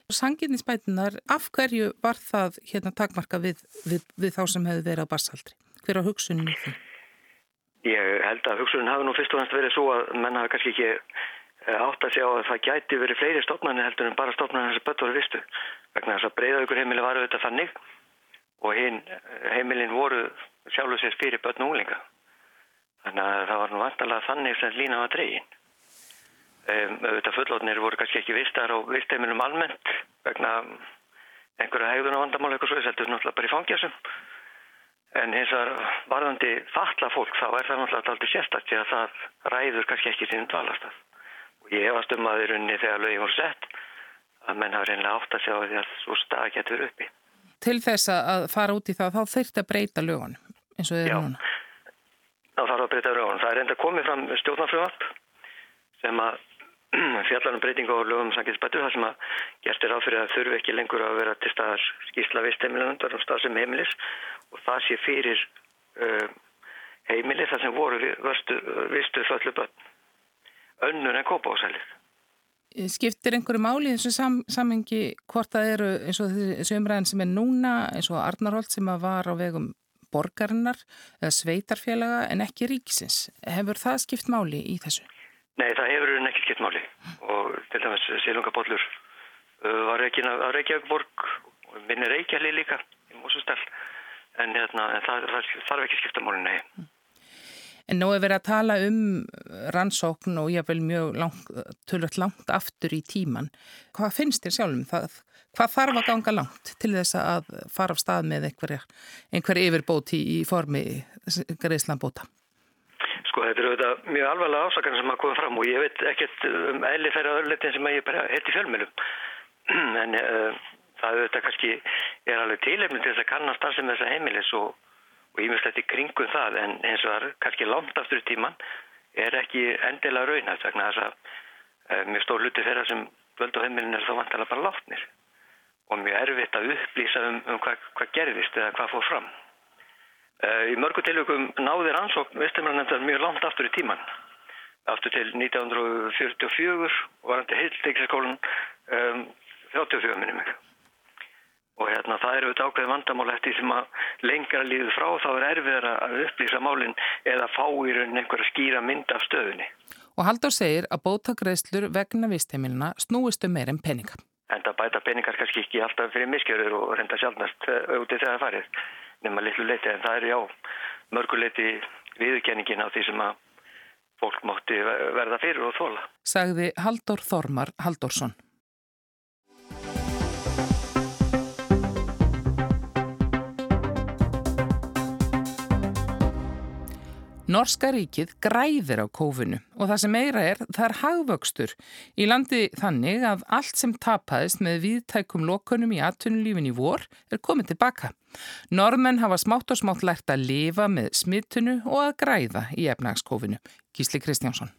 Sanginninsbætunar, 0.08 1.18
af 1.28 1.50
hverju 1.52 1.90
var 2.04 2.16
það 2.16 2.62
hérna 2.70 2.94
takmarka 2.96 3.42
við, 3.44 3.60
við, 3.84 4.06
við 4.16 4.38
þá 4.38 4.44
sem 4.54 4.68
hefði 4.70 4.86
verið 4.86 5.04
á 5.04 5.12
barsaldri? 5.12 5.58
Hver 5.84 6.00
á 6.00 6.08
hugsunin 6.08 6.52
í 6.54 6.56
því? 6.62 6.72
Ég 7.86 8.24
held 8.26 8.48
að 8.50 8.64
hugsunin 8.64 8.90
hafi 8.90 9.06
nú 9.06 9.14
fyrst 9.14 9.34
og 9.36 9.42
næst 9.42 9.54
verið 9.54 9.74
svo 9.76 9.86
að 9.94 10.10
menn 10.18 10.40
hafi 10.40 10.50
kannski 10.54 10.74
ekki 10.74 10.88
eh, 10.90 11.78
átt 11.78 12.08
að 12.08 12.16
sjá 12.16 12.26
að 12.26 12.48
það 12.50 12.64
gæti 12.68 13.00
verið 13.04 13.20
fleiri 13.20 13.44
stofnarnir 13.46 13.88
heldur 13.88 14.10
en 14.10 14.18
bara 14.18 14.34
stofnarnir 14.34 14.74
þess 14.74 14.82
að 14.82 14.88
börn 14.90 15.04
voru 15.04 15.18
vistu. 15.20 15.42
Vegna 15.98 16.18
þess 16.18 16.30
að 16.30 16.36
breyðaukur 16.40 16.82
heimili 16.82 17.06
var 17.06 17.20
auðvitað 17.20 17.46
þannig 17.46 17.76
og 18.66 18.74
hinn 18.80 19.02
eh, 19.06 19.50
heimilin 19.54 19.94
voru 19.94 20.24
sjálfur 20.74 21.04
sér 21.04 21.20
fyrir 21.22 21.44
börn 21.44 21.68
og 21.68 21.76
úlinga. 21.76 22.00
Þannig 23.06 23.24
að 23.24 23.46
það 23.52 23.62
var 23.62 23.74
nú 23.74 23.84
vantalega 23.84 24.28
þannig 24.28 24.60
sem 24.60 24.78
lína 24.82 25.02
var 25.04 25.14
dreygin. 25.14 25.52
Um, 26.68 26.96
auðvitað 27.00 27.36
fullotnir 27.38 27.80
voru 27.80 27.96
kannski 27.96 28.20
ekki 28.20 28.34
vistar 28.36 28.74
á 28.74 28.78
vistheimilum 28.90 29.40
almennt 29.40 29.92
vegna 30.28 30.50
einhverja 31.62 31.94
hegðun 31.94 32.18
og 32.18 32.24
vandamál 32.26 32.50
eitthvað 32.52 32.74
svo 32.74 32.82
þetta 32.82 33.06
er 33.06 33.12
náttúrulega 33.14 33.38
bara 33.38 33.48
í 33.48 33.54
fangjasum 33.54 33.94
en 35.16 35.34
hins 35.34 35.52
vegar 35.52 35.74
varðandi 36.12 36.54
fatla 36.74 37.10
fólk 37.16 37.36
þá 37.40 37.48
er 37.48 37.68
það 37.70 37.80
náttúrulega 37.82 38.14
aldrei 38.14 38.32
sérstaklega 38.32 38.88
því 38.90 38.98
að 39.00 39.12
það 39.12 39.54
ræður 39.54 39.88
kannski 39.92 40.12
ekki 40.12 40.30
sínum 40.32 40.50
dvalastað 40.52 40.98
og 41.64 41.76
ég 41.76 41.86
hefast 41.88 42.16
um 42.18 42.28
að 42.32 42.44
í 42.44 42.50
rauninni 42.52 42.80
þegar 42.82 43.04
lögin 43.04 43.24
voru 43.24 43.38
sett 43.38 43.70
að 44.48 44.60
menn 44.62 44.76
hafa 44.76 44.90
reynilega 44.90 45.16
átt 45.20 45.38
að 45.38 45.46
sjá 45.46 45.54
því 45.56 45.80
að 45.82 45.94
svo 46.04 46.18
stað 46.24 46.52
getur 46.56 46.84
uppi. 46.88 47.08
Til 47.64 47.78
þess 47.84 48.12
að 48.14 48.46
fara 48.54 48.76
út 48.78 48.92
í 48.92 48.98
það 48.98 49.16
þá 49.16 49.34
þurft 49.34 49.62
að 49.62 49.70
breyta 49.72 50.04
lögun 50.04 50.36
eins 50.78 50.92
og 50.92 50.98
þið 50.98 51.08
eru 51.08 51.22
núna. 51.26 51.40
Já, 51.42 52.60
þá 52.60 52.62
þarf 52.62 52.84
að 52.86 52.92
breyta 52.94 53.16
lögun 53.18 53.42
það 53.44 53.52
er 53.52 53.62
enda 53.64 53.80
komið 53.84 54.08
fram 54.08 54.28
stjórnarfröðvarp 54.44 55.08
sem 56.04 56.22
að 56.22 56.40
fjallanum 57.30 57.62
breyting 57.64 57.90
á 57.92 57.98
lögum 58.08 58.32
sangiðsbætu 58.36 58.82
þar 58.84 58.94
sem 58.96 59.06
að 59.08 59.30
gert 59.68 59.84
er 59.84 59.96
áfyrir 59.98 60.22
að 60.22 60.34
þurfi 60.36 60.58
ekki 60.60 60.76
lengur 60.76 61.04
að 61.04 61.20
vera 61.20 61.36
til 61.42 61.52
staðar 61.52 61.86
skýrsla 62.12 62.44
vist 62.46 62.64
heimilanundar 62.64 63.16
um 63.18 63.24
stað 63.24 63.44
sem 63.44 63.60
heimilis 63.60 63.94
og 64.56 64.62
það 64.66 64.80
sé 64.88 64.98
fyrir 65.04 65.44
uh, 66.00 66.28
heimili 67.12 67.48
þar 67.52 67.64
sem 67.66 67.76
voru 67.76 68.00
vistu, 68.00 68.60
vistu 68.94 69.26
föllu 69.28 69.54
börn 69.60 69.88
önnur 70.88 71.18
en 71.18 71.28
kópa 71.28 71.56
ásælið. 71.56 71.86
Skiptir 72.94 73.34
einhverju 73.34 73.62
máli 73.64 73.90
í 73.90 73.98
þessu 73.98 74.12
sam, 74.14 74.42
samengi 74.52 75.02
hvort 75.32 75.50
það 75.56 75.72
eru 75.74 75.90
eins 76.06 76.22
og 76.22 76.34
þessu 76.36 76.78
umræðin 76.78 77.10
sem 77.10 77.24
er 77.24 77.32
núna 77.32 77.74
eins 77.96 78.12
og 78.14 78.20
Arnarholt 78.22 78.72
sem 78.72 78.92
að 78.92 79.04
var 79.08 79.30
á 79.32 79.34
vegum 79.40 79.72
borgarinnar 80.14 80.80
eða 81.20 81.34
sveitarfélaga 81.34 82.28
en 82.32 82.44
ekki 82.46 82.70
ríkisins. 82.70 83.28
Hefur 83.44 83.80
það 83.82 84.04
skipt 84.06 84.30
máli 84.32 84.62
í 84.76 84.78
þessu? 84.84 85.08
Nei, 85.58 85.72
það 85.74 85.92
hefur 85.94 86.14
henni 86.14 86.30
ekki 86.32 86.44
skipt 86.46 86.64
máli 86.64 86.82
og 87.26 87.56
til 87.72 87.82
dæmis 87.82 88.06
Silungabollur 88.26 88.84
uh, 88.84 89.82
var 89.90 90.04
ekki 90.06 90.26
að 90.28 90.46
Reykjavíkborg 90.58 91.30
og 91.72 91.80
minni 91.90 92.10
Reykjali 92.12 92.54
líka 92.54 92.78
í 93.12 93.18
Mósustall 93.22 93.64
en, 94.38 94.54
hérna, 94.54 94.92
en 94.98 95.04
það, 95.06 95.26
það 95.34 95.50
þarf 95.70 95.88
ekki 95.88 96.00
skipta 96.04 96.24
máli, 96.26 96.44
nei. 96.46 96.88
En 97.88 98.02
nú 98.02 98.10
er 98.12 98.20
verið 98.20 98.42
að 98.42 98.48
tala 98.50 98.76
um 98.84 99.00
rannsókn 99.74 100.36
og 100.42 100.50
ég 100.52 100.66
vil 100.68 100.82
mjög 100.84 101.18
langt, 101.22 101.52
tölvöld 101.88 102.18
langt 102.20 102.52
aftur 102.52 102.94
í 102.94 103.00
tíman. 103.08 103.48
Hvað 103.96 104.18
finnst 104.18 104.44
þér 104.44 104.58
sjálfum 104.58 104.84
það? 104.90 105.22
Hvað 105.58 105.74
þarf 105.74 106.00
að 106.02 106.10
ganga 106.12 106.34
langt 106.36 106.74
til 106.84 106.92
þess 106.94 107.16
að 107.18 107.48
fara 107.74 107.96
af 107.96 108.02
stað 108.04 108.28
með 108.30 108.50
einhverja, 108.50 108.82
einhverja 109.32 109.72
yfirbóti 109.72 110.20
í 110.36 110.42
formi 110.46 110.84
greiðslanbóta? 111.64 112.28
Sko 113.38 113.44
þetta 113.46 113.62
eru 113.62 113.72
þetta 113.78 114.14
mjög 114.16 114.28
alvarlega 114.32 114.68
ásakarnir 114.72 114.98
sem 115.04 115.12
að 115.14 115.18
koma 115.22 115.36
fram 115.38 115.58
og 115.62 115.68
ég 115.70 115.84
veit 115.84 116.00
ekkert 116.10 116.46
um 116.50 116.86
eðli 116.88 117.12
þeirra 117.14 117.34
öðruleitin 117.38 117.74
sem 117.76 117.90
ég 117.94 118.06
bara 118.08 118.24
heilt 118.32 118.50
í 118.50 118.54
fjölmjölum. 118.56 119.04
en 120.02 120.18
uh, 120.18 120.64
það 120.98 121.20
auðvitað 121.20 121.44
kannski 121.46 121.70
er 122.34 122.42
alveg 122.42 122.64
tilefni 122.66 123.04
til 123.04 123.12
þess 123.12 123.22
að 123.22 123.30
kannast 123.30 123.62
það 123.62 123.76
sem 123.78 123.92
þessa 123.94 124.10
heimilis 124.10 124.50
og, 124.58 124.74
og 125.36 125.44
ég 125.44 125.54
myndst 125.54 125.70
þetta 125.70 125.84
í 125.84 125.88
kringum 125.94 126.34
það 126.34 126.58
en 126.64 126.74
eins 126.82 127.06
og 127.06 127.12
það 127.12 127.20
er 127.20 127.38
kannski 127.46 127.70
langt 127.70 128.02
aftur 128.02 128.24
í 128.24 128.28
tíman 128.32 128.58
er 129.28 129.42
ekki 129.44 129.66
endilega 129.92 130.32
raunætt 130.32 130.66
vegna 130.72 130.90
þess 130.90 131.06
að 131.06 131.14
uh, 131.14 132.04
mjög 132.10 132.26
stór 132.26 132.46
luti 132.48 132.66
þeirra 132.66 132.90
sem 132.90 133.06
völdu 133.38 133.68
heimilin 133.68 134.00
er 134.00 134.08
þá 134.10 134.16
vantilega 134.18 134.54
bara 134.56 134.66
látnir 134.72 135.10
og 135.94 136.02
mjög 136.02 136.24
erfitt 136.24 136.58
að 136.58 136.72
upplýsa 136.74 137.28
um, 137.30 137.44
um 137.54 137.62
hvað, 137.62 137.86
hvað 138.02 138.16
gerðist 138.18 138.58
eða 138.58 138.74
hvað 138.82 138.96
fór 138.96 139.12
fram. 139.12 139.30
Eh, 140.38 140.64
í 140.70 140.76
mörgu 140.78 141.02
tilvægum 141.02 141.48
náði 141.66 141.94
rannsókn 141.96 142.38
Vesturmannendar 142.38 143.02
mjög 143.02 143.24
langt 143.24 143.46
aftur 143.48 143.66
í 143.66 143.74
tíman. 143.74 144.02
Aftur 144.88 145.10
til 145.16 145.32
1944 145.34 146.90
og 147.24 147.32
var 147.32 147.42
hann 147.42 147.48
til 147.50 147.58
heilteikliskólan 147.58 148.38
um, 148.38 149.24
34 149.74 150.20
minnum 150.22 150.38
mig. 150.38 150.52
Og 151.82 151.90
hérna 151.90 152.20
það 152.22 152.38
eru 152.38 152.52
auðvitað 152.52 152.70
ákveði 152.70 152.92
vandamál 152.92 153.34
eftir 153.34 153.58
sem 153.58 153.74
að 153.74 153.90
lengra 154.30 154.62
líður 154.66 154.94
frá 154.94 155.08
þá 155.26 155.28
er 155.32 155.48
erfiðar 155.50 155.90
að 155.96 156.16
upplýsa 156.28 156.62
málinn 156.62 156.96
eða 157.34 157.50
fá 157.58 157.66
í 157.66 157.98
raunin 157.98 158.22
einhverja 158.22 158.50
skýra 158.52 158.86
mynd 158.86 159.18
af 159.18 159.26
stöðunni. 159.26 159.68
Og 160.18 160.26
Haldur 160.26 160.54
segir 160.54 160.88
að 160.94 161.04
bótagreðslur 161.10 161.90
vegna 161.98 162.30
vistheimilina 162.30 162.94
snúistu 163.02 163.50
meir 163.50 163.74
en 163.74 163.82
peninga. 163.82 164.22
En 164.54 164.64
það 164.64 164.80
bæta 164.86 165.04
peningar 165.04 165.38
kannski 165.42 165.66
ekki 165.66 165.84
alltaf 165.84 166.14
fyrir 166.14 166.30
miskjörður 166.32 166.78
og 166.78 166.96
reynda 166.98 167.20
sjálfnast 167.20 167.70
auðvitað 167.74 168.22
þegar 168.22 168.34
það 168.38 168.44
farið 168.46 168.72
nema 169.26 169.44
litlu 169.46 169.66
leiti 169.68 169.90
en 169.92 170.04
það 170.06 170.20
er 170.20 170.28
já 170.32 170.40
mörguleiti 171.16 171.68
viðkenningin 172.20 172.84
á 172.84 172.88
því 172.94 173.06
sem 173.08 173.22
að 173.24 173.38
fólk 174.22 174.44
mátti 174.50 174.78
verða 175.16 175.38
fyrir 175.42 175.68
og 175.68 175.76
þóla. 175.78 176.04
Sagði 176.26 176.72
Haldur 176.82 177.22
Þormar 177.22 177.74
Haldursson. 177.86 178.34
Norska 187.48 187.94
ríkið 187.96 188.34
græðir 188.44 189.00
á 189.00 189.08
kófinu 189.08 189.62
og 189.80 189.88
það 189.88 190.00
sem 190.02 190.12
meira 190.12 190.42
er, 190.44 190.58
það 190.68 190.84
er 190.84 190.94
hagvöxtur. 191.00 191.76
Í 192.20 192.26
landi 192.28 192.60
þannig 192.76 193.24
að 193.24 193.46
allt 193.56 193.80
sem 193.80 193.94
tapaðist 194.04 194.60
með 194.60 194.82
viðtækum 194.84 195.46
lokunum 195.48 195.94
í 195.96 196.02
atvinnulífin 196.04 196.68
í 196.68 196.74
vor 196.76 197.06
er 197.32 197.40
komið 197.40 197.70
tilbaka. 197.72 198.12
Normenn 198.68 199.24
hafa 199.24 199.40
smátt 199.40 199.72
og 199.72 199.80
smátt 199.80 200.04
lært 200.04 200.28
að 200.36 200.44
lifa 200.50 200.90
með 200.92 201.08
smittunu 201.22 201.78
og 201.88 202.04
að 202.10 202.14
græða 202.26 202.66
í 202.76 202.92
efnagskófinu. 202.92 203.62
Gísli 203.96 204.20
Kristjánsson. 204.20 204.76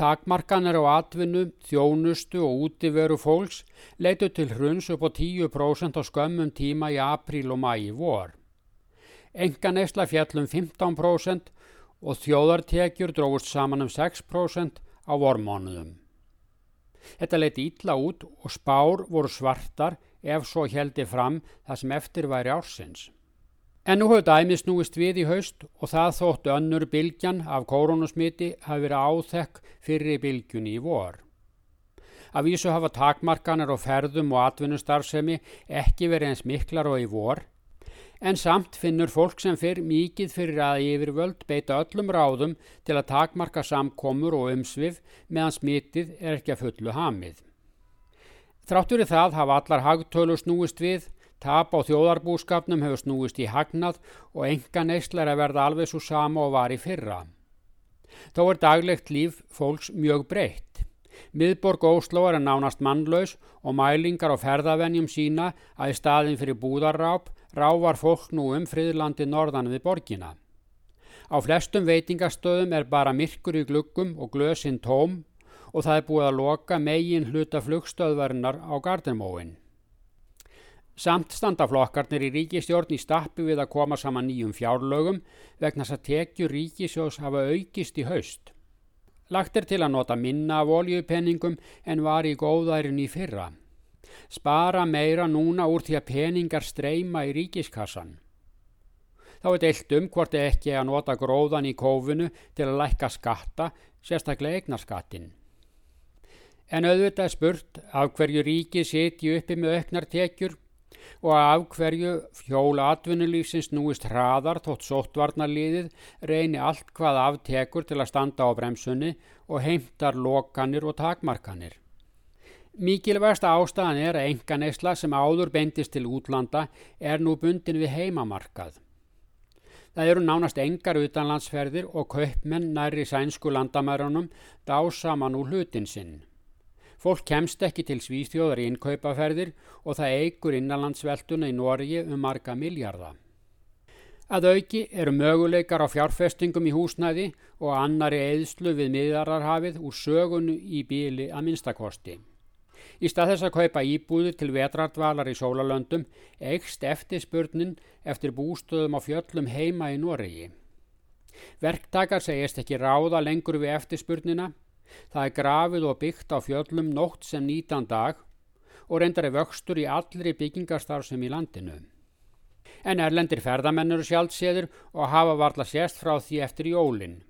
Takmarkanir 0.00 0.80
á 0.80 0.96
atvinnu, 0.96 1.50
þjónustu 1.68 2.40
og 2.40 2.70
útiveru 2.70 3.20
fólks 3.20 3.66
leitu 4.00 4.32
til 4.32 4.48
hruns 4.56 4.88
upp 4.88 5.04
á 5.04 5.12
10% 5.12 6.00
á 6.00 6.02
skömmum 6.08 6.56
tíma 6.56 6.88
í 6.88 6.96
apríl 6.96 7.52
og 7.52 7.60
mæi 7.60 7.92
vor. 7.92 8.39
Enga 9.34 9.70
neysla 9.70 10.06
fjallum 10.10 10.48
15% 10.50 11.52
og 12.02 12.16
þjóðartekjur 12.18 13.12
dróðust 13.14 13.50
saman 13.52 13.84
um 13.84 13.90
6% 13.92 14.80
á 15.06 15.12
vormánuðum. 15.14 15.94
Þetta 17.20 17.38
leiti 17.38 17.66
ítla 17.70 17.94
út 17.96 18.26
og 18.26 18.50
spár 18.50 19.06
voru 19.08 19.30
svartar 19.30 19.96
ef 20.22 20.48
svo 20.48 20.66
heldi 20.68 21.06
fram 21.06 21.40
það 21.66 21.80
sem 21.82 21.94
eftir 21.96 22.28
væri 22.28 22.52
ársins. 22.52 23.08
En 23.86 24.02
nú 24.02 24.10
höfðu 24.10 24.26
dæmi 24.26 24.58
snúist 24.60 24.98
við 25.00 25.22
í 25.22 25.28
haust 25.30 25.64
og 25.80 25.88
það 25.94 26.16
þóttu 26.18 26.52
önnur 26.52 26.84
bylgjan 26.90 27.40
af 27.48 27.64
koronasmiti 27.70 28.52
hafi 28.66 28.84
verið 28.84 28.98
áþekk 28.98 29.62
fyrir 29.80 30.20
bylgjunni 30.20 30.74
í 30.76 30.82
vor. 30.84 31.22
Af 32.34 32.44
vísu 32.44 32.70
hafa 32.70 32.90
takmarkanir 32.94 33.70
og 33.72 33.80
ferðum 33.80 34.34
og 34.34 34.44
atvinnustarfsemi 34.44 35.40
ekki 35.66 36.10
verið 36.12 36.34
eins 36.34 36.44
miklar 36.44 36.90
og 36.90 37.00
í 37.00 37.08
vor 37.10 37.40
en 38.20 38.36
samt 38.36 38.76
finnur 38.76 39.08
fólk 39.08 39.40
sem 39.40 39.56
fyrr 39.56 39.80
mikið 39.84 40.32
fyrir 40.34 40.60
að 40.64 40.82
yfirvöld 40.86 41.46
beita 41.48 41.78
öllum 41.80 42.12
ráðum 42.12 42.56
til 42.84 42.98
að 42.98 43.08
takmarka 43.12 43.64
samkomur 43.64 44.36
og 44.36 44.50
umsvið 44.52 45.00
meðan 45.28 45.56
smitið 45.56 46.12
er 46.20 46.36
ekki 46.36 46.54
að 46.54 46.66
fullu 46.66 46.96
hamið. 46.96 47.40
Þráttur 48.68 49.02
í 49.02 49.08
það 49.08 49.38
hafa 49.38 49.56
allar 49.56 49.84
hagtölu 49.86 50.36
snúist 50.38 50.80
við, 50.84 51.08
tap 51.40 51.72
á 51.72 51.80
þjóðarbúskapnum 51.88 52.84
hefur 52.84 53.00
snúist 53.00 53.40
í 53.40 53.48
hagnað 53.48 53.98
og 54.36 54.44
enga 54.46 54.84
neyslar 54.84 55.32
að 55.32 55.40
verða 55.40 55.66
alveg 55.70 55.90
svo 55.90 56.02
sama 56.04 56.44
og 56.44 56.54
var 56.58 56.74
í 56.74 56.78
fyrra. 56.78 57.24
Þó 58.36 58.42
er 58.50 58.60
daglegt 58.60 59.10
líf 59.10 59.40
fólks 59.48 59.88
mjög 59.90 60.28
breytt. 60.28 60.84
Miðborg 61.32 61.82
Ósló 61.84 62.26
er 62.28 62.38
nánast 62.40 62.80
mannlaus 62.84 63.36
og 63.62 63.74
mælingar 63.78 64.32
á 64.34 64.36
ferðavennjum 64.40 65.08
sína 65.08 65.52
að 65.76 65.92
í 65.92 65.98
staðin 65.98 66.38
fyrir 66.40 66.58
búðarráp 66.60 67.30
rávar 67.56 67.98
fólk 67.98 68.30
nú 68.36 68.50
um 68.54 68.66
friðlandi 68.66 69.26
norðan 69.26 69.70
við 69.72 69.82
borgina. 69.86 70.34
Á 71.30 71.36
flestum 71.42 71.86
veitingastöðum 71.86 72.74
er 72.74 72.86
bara 72.90 73.14
myrkur 73.14 73.58
í 73.58 73.64
gluggum 73.66 74.16
og 74.18 74.32
glösinn 74.34 74.80
tóm 74.82 75.24
og 75.72 75.84
það 75.86 75.96
er 75.96 76.06
búið 76.06 76.26
að 76.26 76.38
loka 76.38 76.78
megin 76.82 77.28
hluta 77.30 77.60
flugstöðvarinnar 77.62 78.58
á 78.62 78.74
Gardermóin. 78.82 79.56
Samt 81.00 81.32
standa 81.32 81.66
flokkarnir 81.70 82.26
í 82.26 82.32
ríkistjórn 82.34 82.92
í 82.92 82.98
stappi 83.00 83.46
við 83.46 83.62
að 83.62 83.70
koma 83.72 83.96
saman 83.96 84.26
nýjum 84.28 84.52
fjárlögum 84.52 85.22
vegna 85.62 85.86
þess 85.86 85.96
að 85.96 86.04
tekjur 86.10 86.54
ríkisjós 86.54 87.20
hafa 87.22 87.46
aukist 87.54 87.98
í 87.98 88.04
haust. 88.10 88.52
Lagt 89.30 89.56
er 89.56 89.64
til 89.70 89.80
að 89.80 89.94
nota 89.94 90.18
minna 90.18 90.60
af 90.60 90.74
oljupenningum 90.80 91.56
en 91.86 92.02
var 92.02 92.26
í 92.26 92.34
góðærin 92.34 92.98
í 92.98 93.06
fyrra 93.08 93.52
spara 94.28 94.84
meira 94.86 95.26
núna 95.28 95.66
úr 95.70 95.84
því 95.86 95.98
að 95.98 96.08
peningar 96.10 96.66
streyma 96.66 97.24
í 97.28 97.34
ríkiskassan. 97.36 98.16
Þá 99.40 99.48
er 99.54 99.60
deilt 99.64 99.92
um 99.96 100.08
hvort 100.12 100.34
ekki 100.36 100.74
að 100.76 100.88
nota 100.90 101.16
gróðan 101.16 101.68
í 101.68 101.74
kófinu 101.74 102.28
til 102.54 102.66
að 102.68 102.80
lækka 102.82 103.08
skatta, 103.08 103.70
sérstaklega 104.04 104.60
eignarskattin. 104.60 105.30
En 106.70 106.86
auðvitað 106.86 107.32
spurt 107.32 107.80
af 107.90 108.12
hverju 108.14 108.44
ríki 108.46 108.84
sitji 108.86 109.38
uppi 109.38 109.56
með 109.58 109.80
auknar 109.80 110.06
tekjur 110.12 110.58
og 111.24 111.32
af 111.36 111.64
hverju 111.74 112.12
fjóla 112.36 112.90
atvinnulífsins 112.94 113.70
núist 113.74 114.06
hraðar 114.10 114.60
þótt 114.64 114.86
sóttvarnarliðið 114.88 115.90
reyni 116.30 116.60
allt 116.60 116.92
hvað 116.96 117.20
aftekur 117.24 117.88
til 117.88 117.98
að 117.98 118.10
standa 118.12 118.46
á 118.46 118.50
bremsunni 118.56 119.14
og 119.48 119.64
heimtar 119.64 120.14
lokanir 120.16 120.86
og 120.86 120.98
takmarkanir. 121.00 121.79
Mikilvægsta 122.78 123.50
ástæðan 123.58 123.98
er 123.98 124.16
að 124.16 124.28
enga 124.30 124.56
neysla 124.62 124.94
sem 124.94 125.12
áður 125.12 125.50
beindist 125.50 125.92
til 125.92 126.06
útlanda 126.06 126.68
er 127.00 127.18
nú 127.18 127.34
bundin 127.36 127.80
við 127.82 127.90
heimamarkað. 127.96 128.78
Það 129.90 130.10
eru 130.12 130.20
nánast 130.22 130.58
engar 130.62 131.00
utanlandsferðir 131.00 131.88
og 131.90 132.06
kaupmenn 132.14 132.70
næri 132.76 133.04
sænsku 133.04 133.50
landamærunum 133.50 134.30
dásaman 134.70 135.34
úr 135.34 135.50
hlutin 135.50 135.86
sinn. 135.86 136.20
Fólk 137.00 137.24
kemst 137.26 137.62
ekki 137.66 137.82
til 137.88 137.98
svíþjóðar 138.04 138.62
í 138.62 138.68
innkaupaferðir 138.70 139.52
og 139.82 139.98
það 139.98 140.16
eigur 140.20 140.54
innanlandsveltuna 140.54 141.50
í 141.50 141.56
Norgi 141.56 142.04
um 142.04 142.22
marga 142.22 142.54
miljarda. 142.54 143.14
Að 144.30 144.46
auki 144.54 144.86
eru 144.92 145.10
möguleikar 145.10 145.82
á 145.82 145.90
fjárfestingum 145.90 146.70
í 146.70 146.76
húsnæði 146.76 147.32
og 147.58 147.74
annari 147.74 148.20
eðslu 148.30 148.76
við 148.78 148.92
miðararhafið 148.94 149.80
úr 149.82 149.96
sögunu 149.96 150.54
í 150.54 150.84
bíli 150.86 151.32
að 151.34 151.48
minnstakosti. 151.48 152.20
Í 153.00 153.08
stað 153.08 153.34
þess 153.34 153.46
að 153.48 153.54
kaupa 153.56 153.82
íbúðir 153.86 154.36
til 154.40 154.50
vetrardvalar 154.54 155.28
í 155.30 155.36
sólalöndum 155.36 156.06
eigst 156.40 156.84
eftirspurnin 156.84 157.76
eftir 158.04 158.34
bústöðum 158.36 158.96
á 158.96 159.00
fjöllum 159.00 159.48
heima 159.52 159.90
í 159.94 160.00
Noregi. 160.00 160.50
Verktakar 161.60 162.22
segist 162.24 162.58
ekki 162.60 162.80
ráða 162.80 163.22
lengur 163.24 163.60
við 163.60 163.76
eftirspurnina. 163.76 164.50
Það 165.12 165.24
er 165.24 165.36
grafið 165.36 165.86
og 165.86 166.00
byggt 166.00 166.34
á 166.34 166.38
fjöllum 166.42 166.90
nótt 166.96 167.24
sem 167.24 167.46
nýtan 167.46 167.86
dag 167.88 168.18
og 168.90 169.00
reyndar 169.00 169.28
er 169.28 169.36
vöxtur 169.36 169.78
í 169.78 169.86
allri 169.86 170.34
byggingarstarfsum 170.34 171.22
í 171.22 171.30
landinu. 171.30 171.78
En 172.84 173.00
erlendir 173.00 173.42
ferðamennur 173.44 174.02
sjálfséður 174.06 174.70
og 174.92 175.12
hafa 175.12 175.36
varla 175.38 175.66
sérst 175.68 176.00
frá 176.02 176.16
því 176.18 176.40
eftir 176.46 176.70
jólinn. 176.72 177.20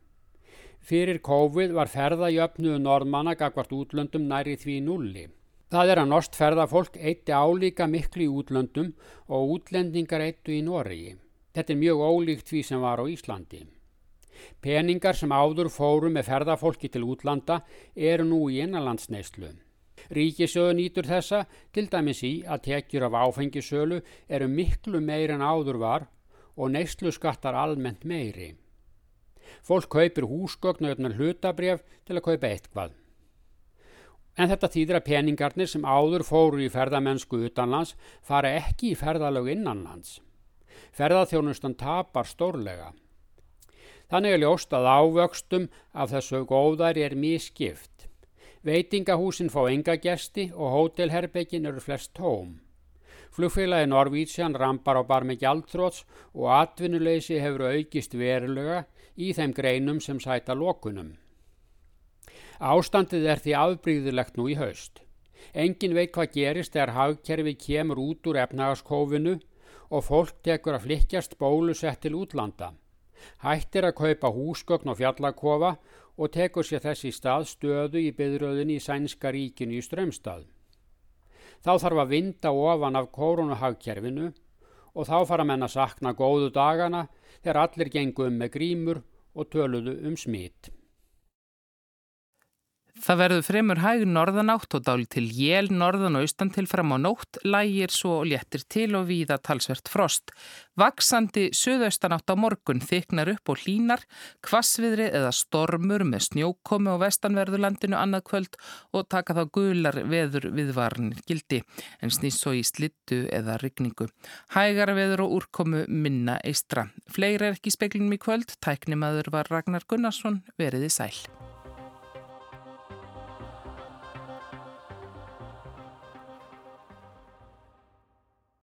Fyrir 0.80 1.20
COVID 1.20 1.74
var 1.76 1.90
ferðajöfnuðu 1.92 2.78
norðmanna 2.80 3.34
gagvart 3.36 3.74
útlöndum 3.76 4.24
næri 4.30 4.56
því 4.56 4.78
nulli. 4.86 5.26
Það 5.70 5.90
er 5.92 6.00
að 6.02 6.08
norst 6.10 6.34
ferðafólk 6.34 6.96
eitti 6.98 7.30
álíka 7.30 7.86
miklu 7.86 8.24
í 8.24 8.30
útlöndum 8.40 8.88
og 9.30 9.52
útlendingar 9.54 10.24
eittu 10.24 10.56
í 10.56 10.64
Noregi. 10.66 11.12
Þetta 11.54 11.72
er 11.72 11.78
mjög 11.78 12.00
ólíkt 12.10 12.48
því 12.50 12.62
sem 12.66 12.80
var 12.82 12.98
á 12.98 13.06
Íslandi. 13.06 13.60
Peningar 14.64 15.14
sem 15.14 15.30
áður 15.30 15.70
fóru 15.70 16.10
með 16.10 16.26
ferðafólki 16.26 16.90
til 16.90 17.04
útlanda 17.06 17.60
eru 17.94 18.26
nú 18.26 18.40
í 18.50 18.58
innanlandsneislu. 18.64 19.52
Ríkisöðu 20.10 20.74
nýtur 20.74 21.06
þessa 21.06 21.44
til 21.70 21.86
dæmis 21.92 22.22
í 22.26 22.32
að 22.42 22.64
tekjur 22.66 23.06
af 23.06 23.18
áfengisölu 23.20 24.00
eru 24.26 24.48
miklu 24.50 24.98
meir 25.04 25.30
en 25.36 25.44
áður 25.44 25.78
var 25.78 26.08
og 26.56 26.72
neislu 26.74 27.12
skattar 27.14 27.54
almennt 27.54 28.02
meiri. 28.02 28.56
Fólk 29.62 29.86
kaupir 29.92 30.26
húsgögn 30.26 30.90
og 30.90 31.14
hlutabref 31.14 31.84
til 32.06 32.18
að 32.18 32.26
kaupa 32.26 32.50
eitthvað. 32.50 32.96
En 34.38 34.48
þetta 34.48 34.70
þýðir 34.72 34.98
að 35.00 35.06
peningarnir 35.08 35.68
sem 35.70 35.84
áður 35.84 36.24
fóru 36.24 36.62
í 36.64 36.70
ferðamennsku 36.72 37.42
utanlands 37.48 37.96
fara 38.22 38.54
ekki 38.60 38.92
í 38.94 38.98
ferðalög 38.98 39.50
innanlands. 39.56 40.20
Ferðarþjónustan 40.96 41.76
tapar 41.78 42.28
stórlega. 42.28 42.92
Þannig 44.10 44.34
er 44.34 44.42
ljóst 44.42 44.72
að 44.74 44.88
ávöxtum 44.90 45.68
af 45.92 46.10
þessu 46.14 46.42
góðari 46.50 47.04
er 47.06 47.14
miskipt. 47.14 48.08
Veitingahúsin 48.66 49.52
fá 49.52 49.62
enga 49.70 49.94
gesti 49.96 50.50
og 50.52 50.74
hótelherbyggin 50.74 51.68
eru 51.70 51.80
flest 51.80 52.12
tóm. 52.18 52.58
Flugfélagi 53.30 53.86
Norvítsjan 53.86 54.56
rampar 54.58 54.98
á 54.98 55.02
bar 55.06 55.24
með 55.24 55.44
gjaldtróts 55.44 56.02
og 56.34 56.50
atvinnuleysi 56.58 57.38
hefur 57.38 57.70
aukist 57.70 58.16
verulega 58.18 58.82
í 59.16 59.30
þeim 59.36 59.54
greinum 59.54 60.00
sem 60.02 60.18
sæta 60.20 60.56
lókunum. 60.58 61.14
Ástandið 62.60 63.24
er 63.24 63.40
því 63.40 63.52
afbríðilegt 63.56 64.34
nú 64.36 64.44
í 64.52 64.54
haust. 64.58 64.98
Engin 65.56 65.94
veit 65.96 66.10
hvað 66.12 66.34
gerist 66.34 66.74
þegar 66.74 66.90
hagkerfi 66.92 67.54
kemur 67.56 67.98
út 68.02 68.26
úr 68.28 68.36
efnagaskófinu 68.42 69.38
og 69.88 70.04
fólk 70.04 70.42
tekur 70.44 70.76
að 70.76 70.84
flikjast 70.84 71.38
bólusett 71.40 72.02
til 72.04 72.18
útlanda. 72.18 72.74
Hættir 73.40 73.86
að 73.88 73.96
kaupa 74.02 74.28
húsgögn 74.34 74.92
og 74.92 74.98
fjallakofa 74.98 75.70
og 76.20 76.32
tekur 76.34 76.68
sér 76.68 76.84
þessi 76.84 77.14
stað 77.16 77.46
stöðu 77.48 78.02
í 78.04 78.10
byðröðin 78.18 78.74
í 78.74 78.76
Sænska 78.76 79.32
ríkinu 79.32 79.78
í 79.78 79.84
Strömstað. 79.84 80.44
Þá 81.64 81.72
þarf 81.80 82.02
að 82.04 82.12
vinda 82.12 82.52
ofan 82.52 83.00
af 83.00 83.08
koronuhagkerfinu 83.16 84.26
og 84.92 85.08
þá 85.08 85.16
fara 85.32 85.48
menn 85.48 85.64
að 85.64 85.78
sakna 85.78 86.12
góðu 86.12 86.52
dagana 86.52 87.06
þegar 87.40 87.62
allir 87.64 87.92
gengum 87.96 88.36
með 88.36 88.52
grímur 88.58 89.02
og 89.32 89.48
töluðu 89.48 89.96
um 90.04 90.20
smitt. 90.20 90.68
Það 93.00 93.16
verður 93.16 93.44
fremur 93.46 93.78
hæg 93.80 94.02
norðanátt 94.12 94.74
og 94.76 94.82
dáli 94.84 95.06
til 95.08 95.22
jél 95.32 95.70
norðan 95.72 96.18
og 96.18 96.26
austan 96.26 96.50
til 96.52 96.66
fram 96.68 96.92
á 96.92 97.00
nótt, 97.00 97.38
lægir 97.48 97.88
svo 97.94 98.18
og 98.20 98.28
léttir 98.28 98.66
til 98.68 98.92
og 98.98 99.06
víða 99.08 99.38
talsvert 99.40 99.88
frost. 99.88 100.34
Vaksandi 100.76 101.46
söðaustanátt 101.56 102.28
á 102.28 102.36
morgun 102.36 102.82
þyknar 102.84 103.32
upp 103.32 103.54
og 103.54 103.64
hlínar, 103.64 104.04
kvassviðri 104.44 105.08
eða 105.16 105.32
stormur 105.32 106.04
með 106.04 106.26
snjókomi 106.28 106.92
á 106.92 107.00
vestanverðurlandinu 107.00 107.96
annað 107.96 108.26
kvöld 108.28 108.60
og 108.92 109.08
taka 109.08 109.38
þá 109.38 109.42
gular 109.48 110.00
veður 110.04 110.50
viðvarnir 110.58 111.24
gildi, 111.24 111.62
en 112.04 112.12
snýst 112.12 112.44
svo 112.44 112.52
í 112.52 112.60
slittu 112.68 113.22
eða 113.32 113.56
rigningu. 113.64 114.10
Hægara 114.52 114.96
veður 114.98 115.24
og 115.24 115.38
úrkomu 115.40 115.86
minna 115.88 116.36
eistra. 116.44 116.90
Fleiri 117.08 117.48
er 117.48 117.56
ekki 117.56 117.72
speklinum 117.72 118.12
í 118.12 118.20
kvöld, 118.20 118.58
tæknimaður 118.60 119.32
var 119.32 119.48
Ragnar 119.48 119.88
Gunnarsson, 119.88 120.42
veriði 120.60 120.92
sæl. 120.92 121.16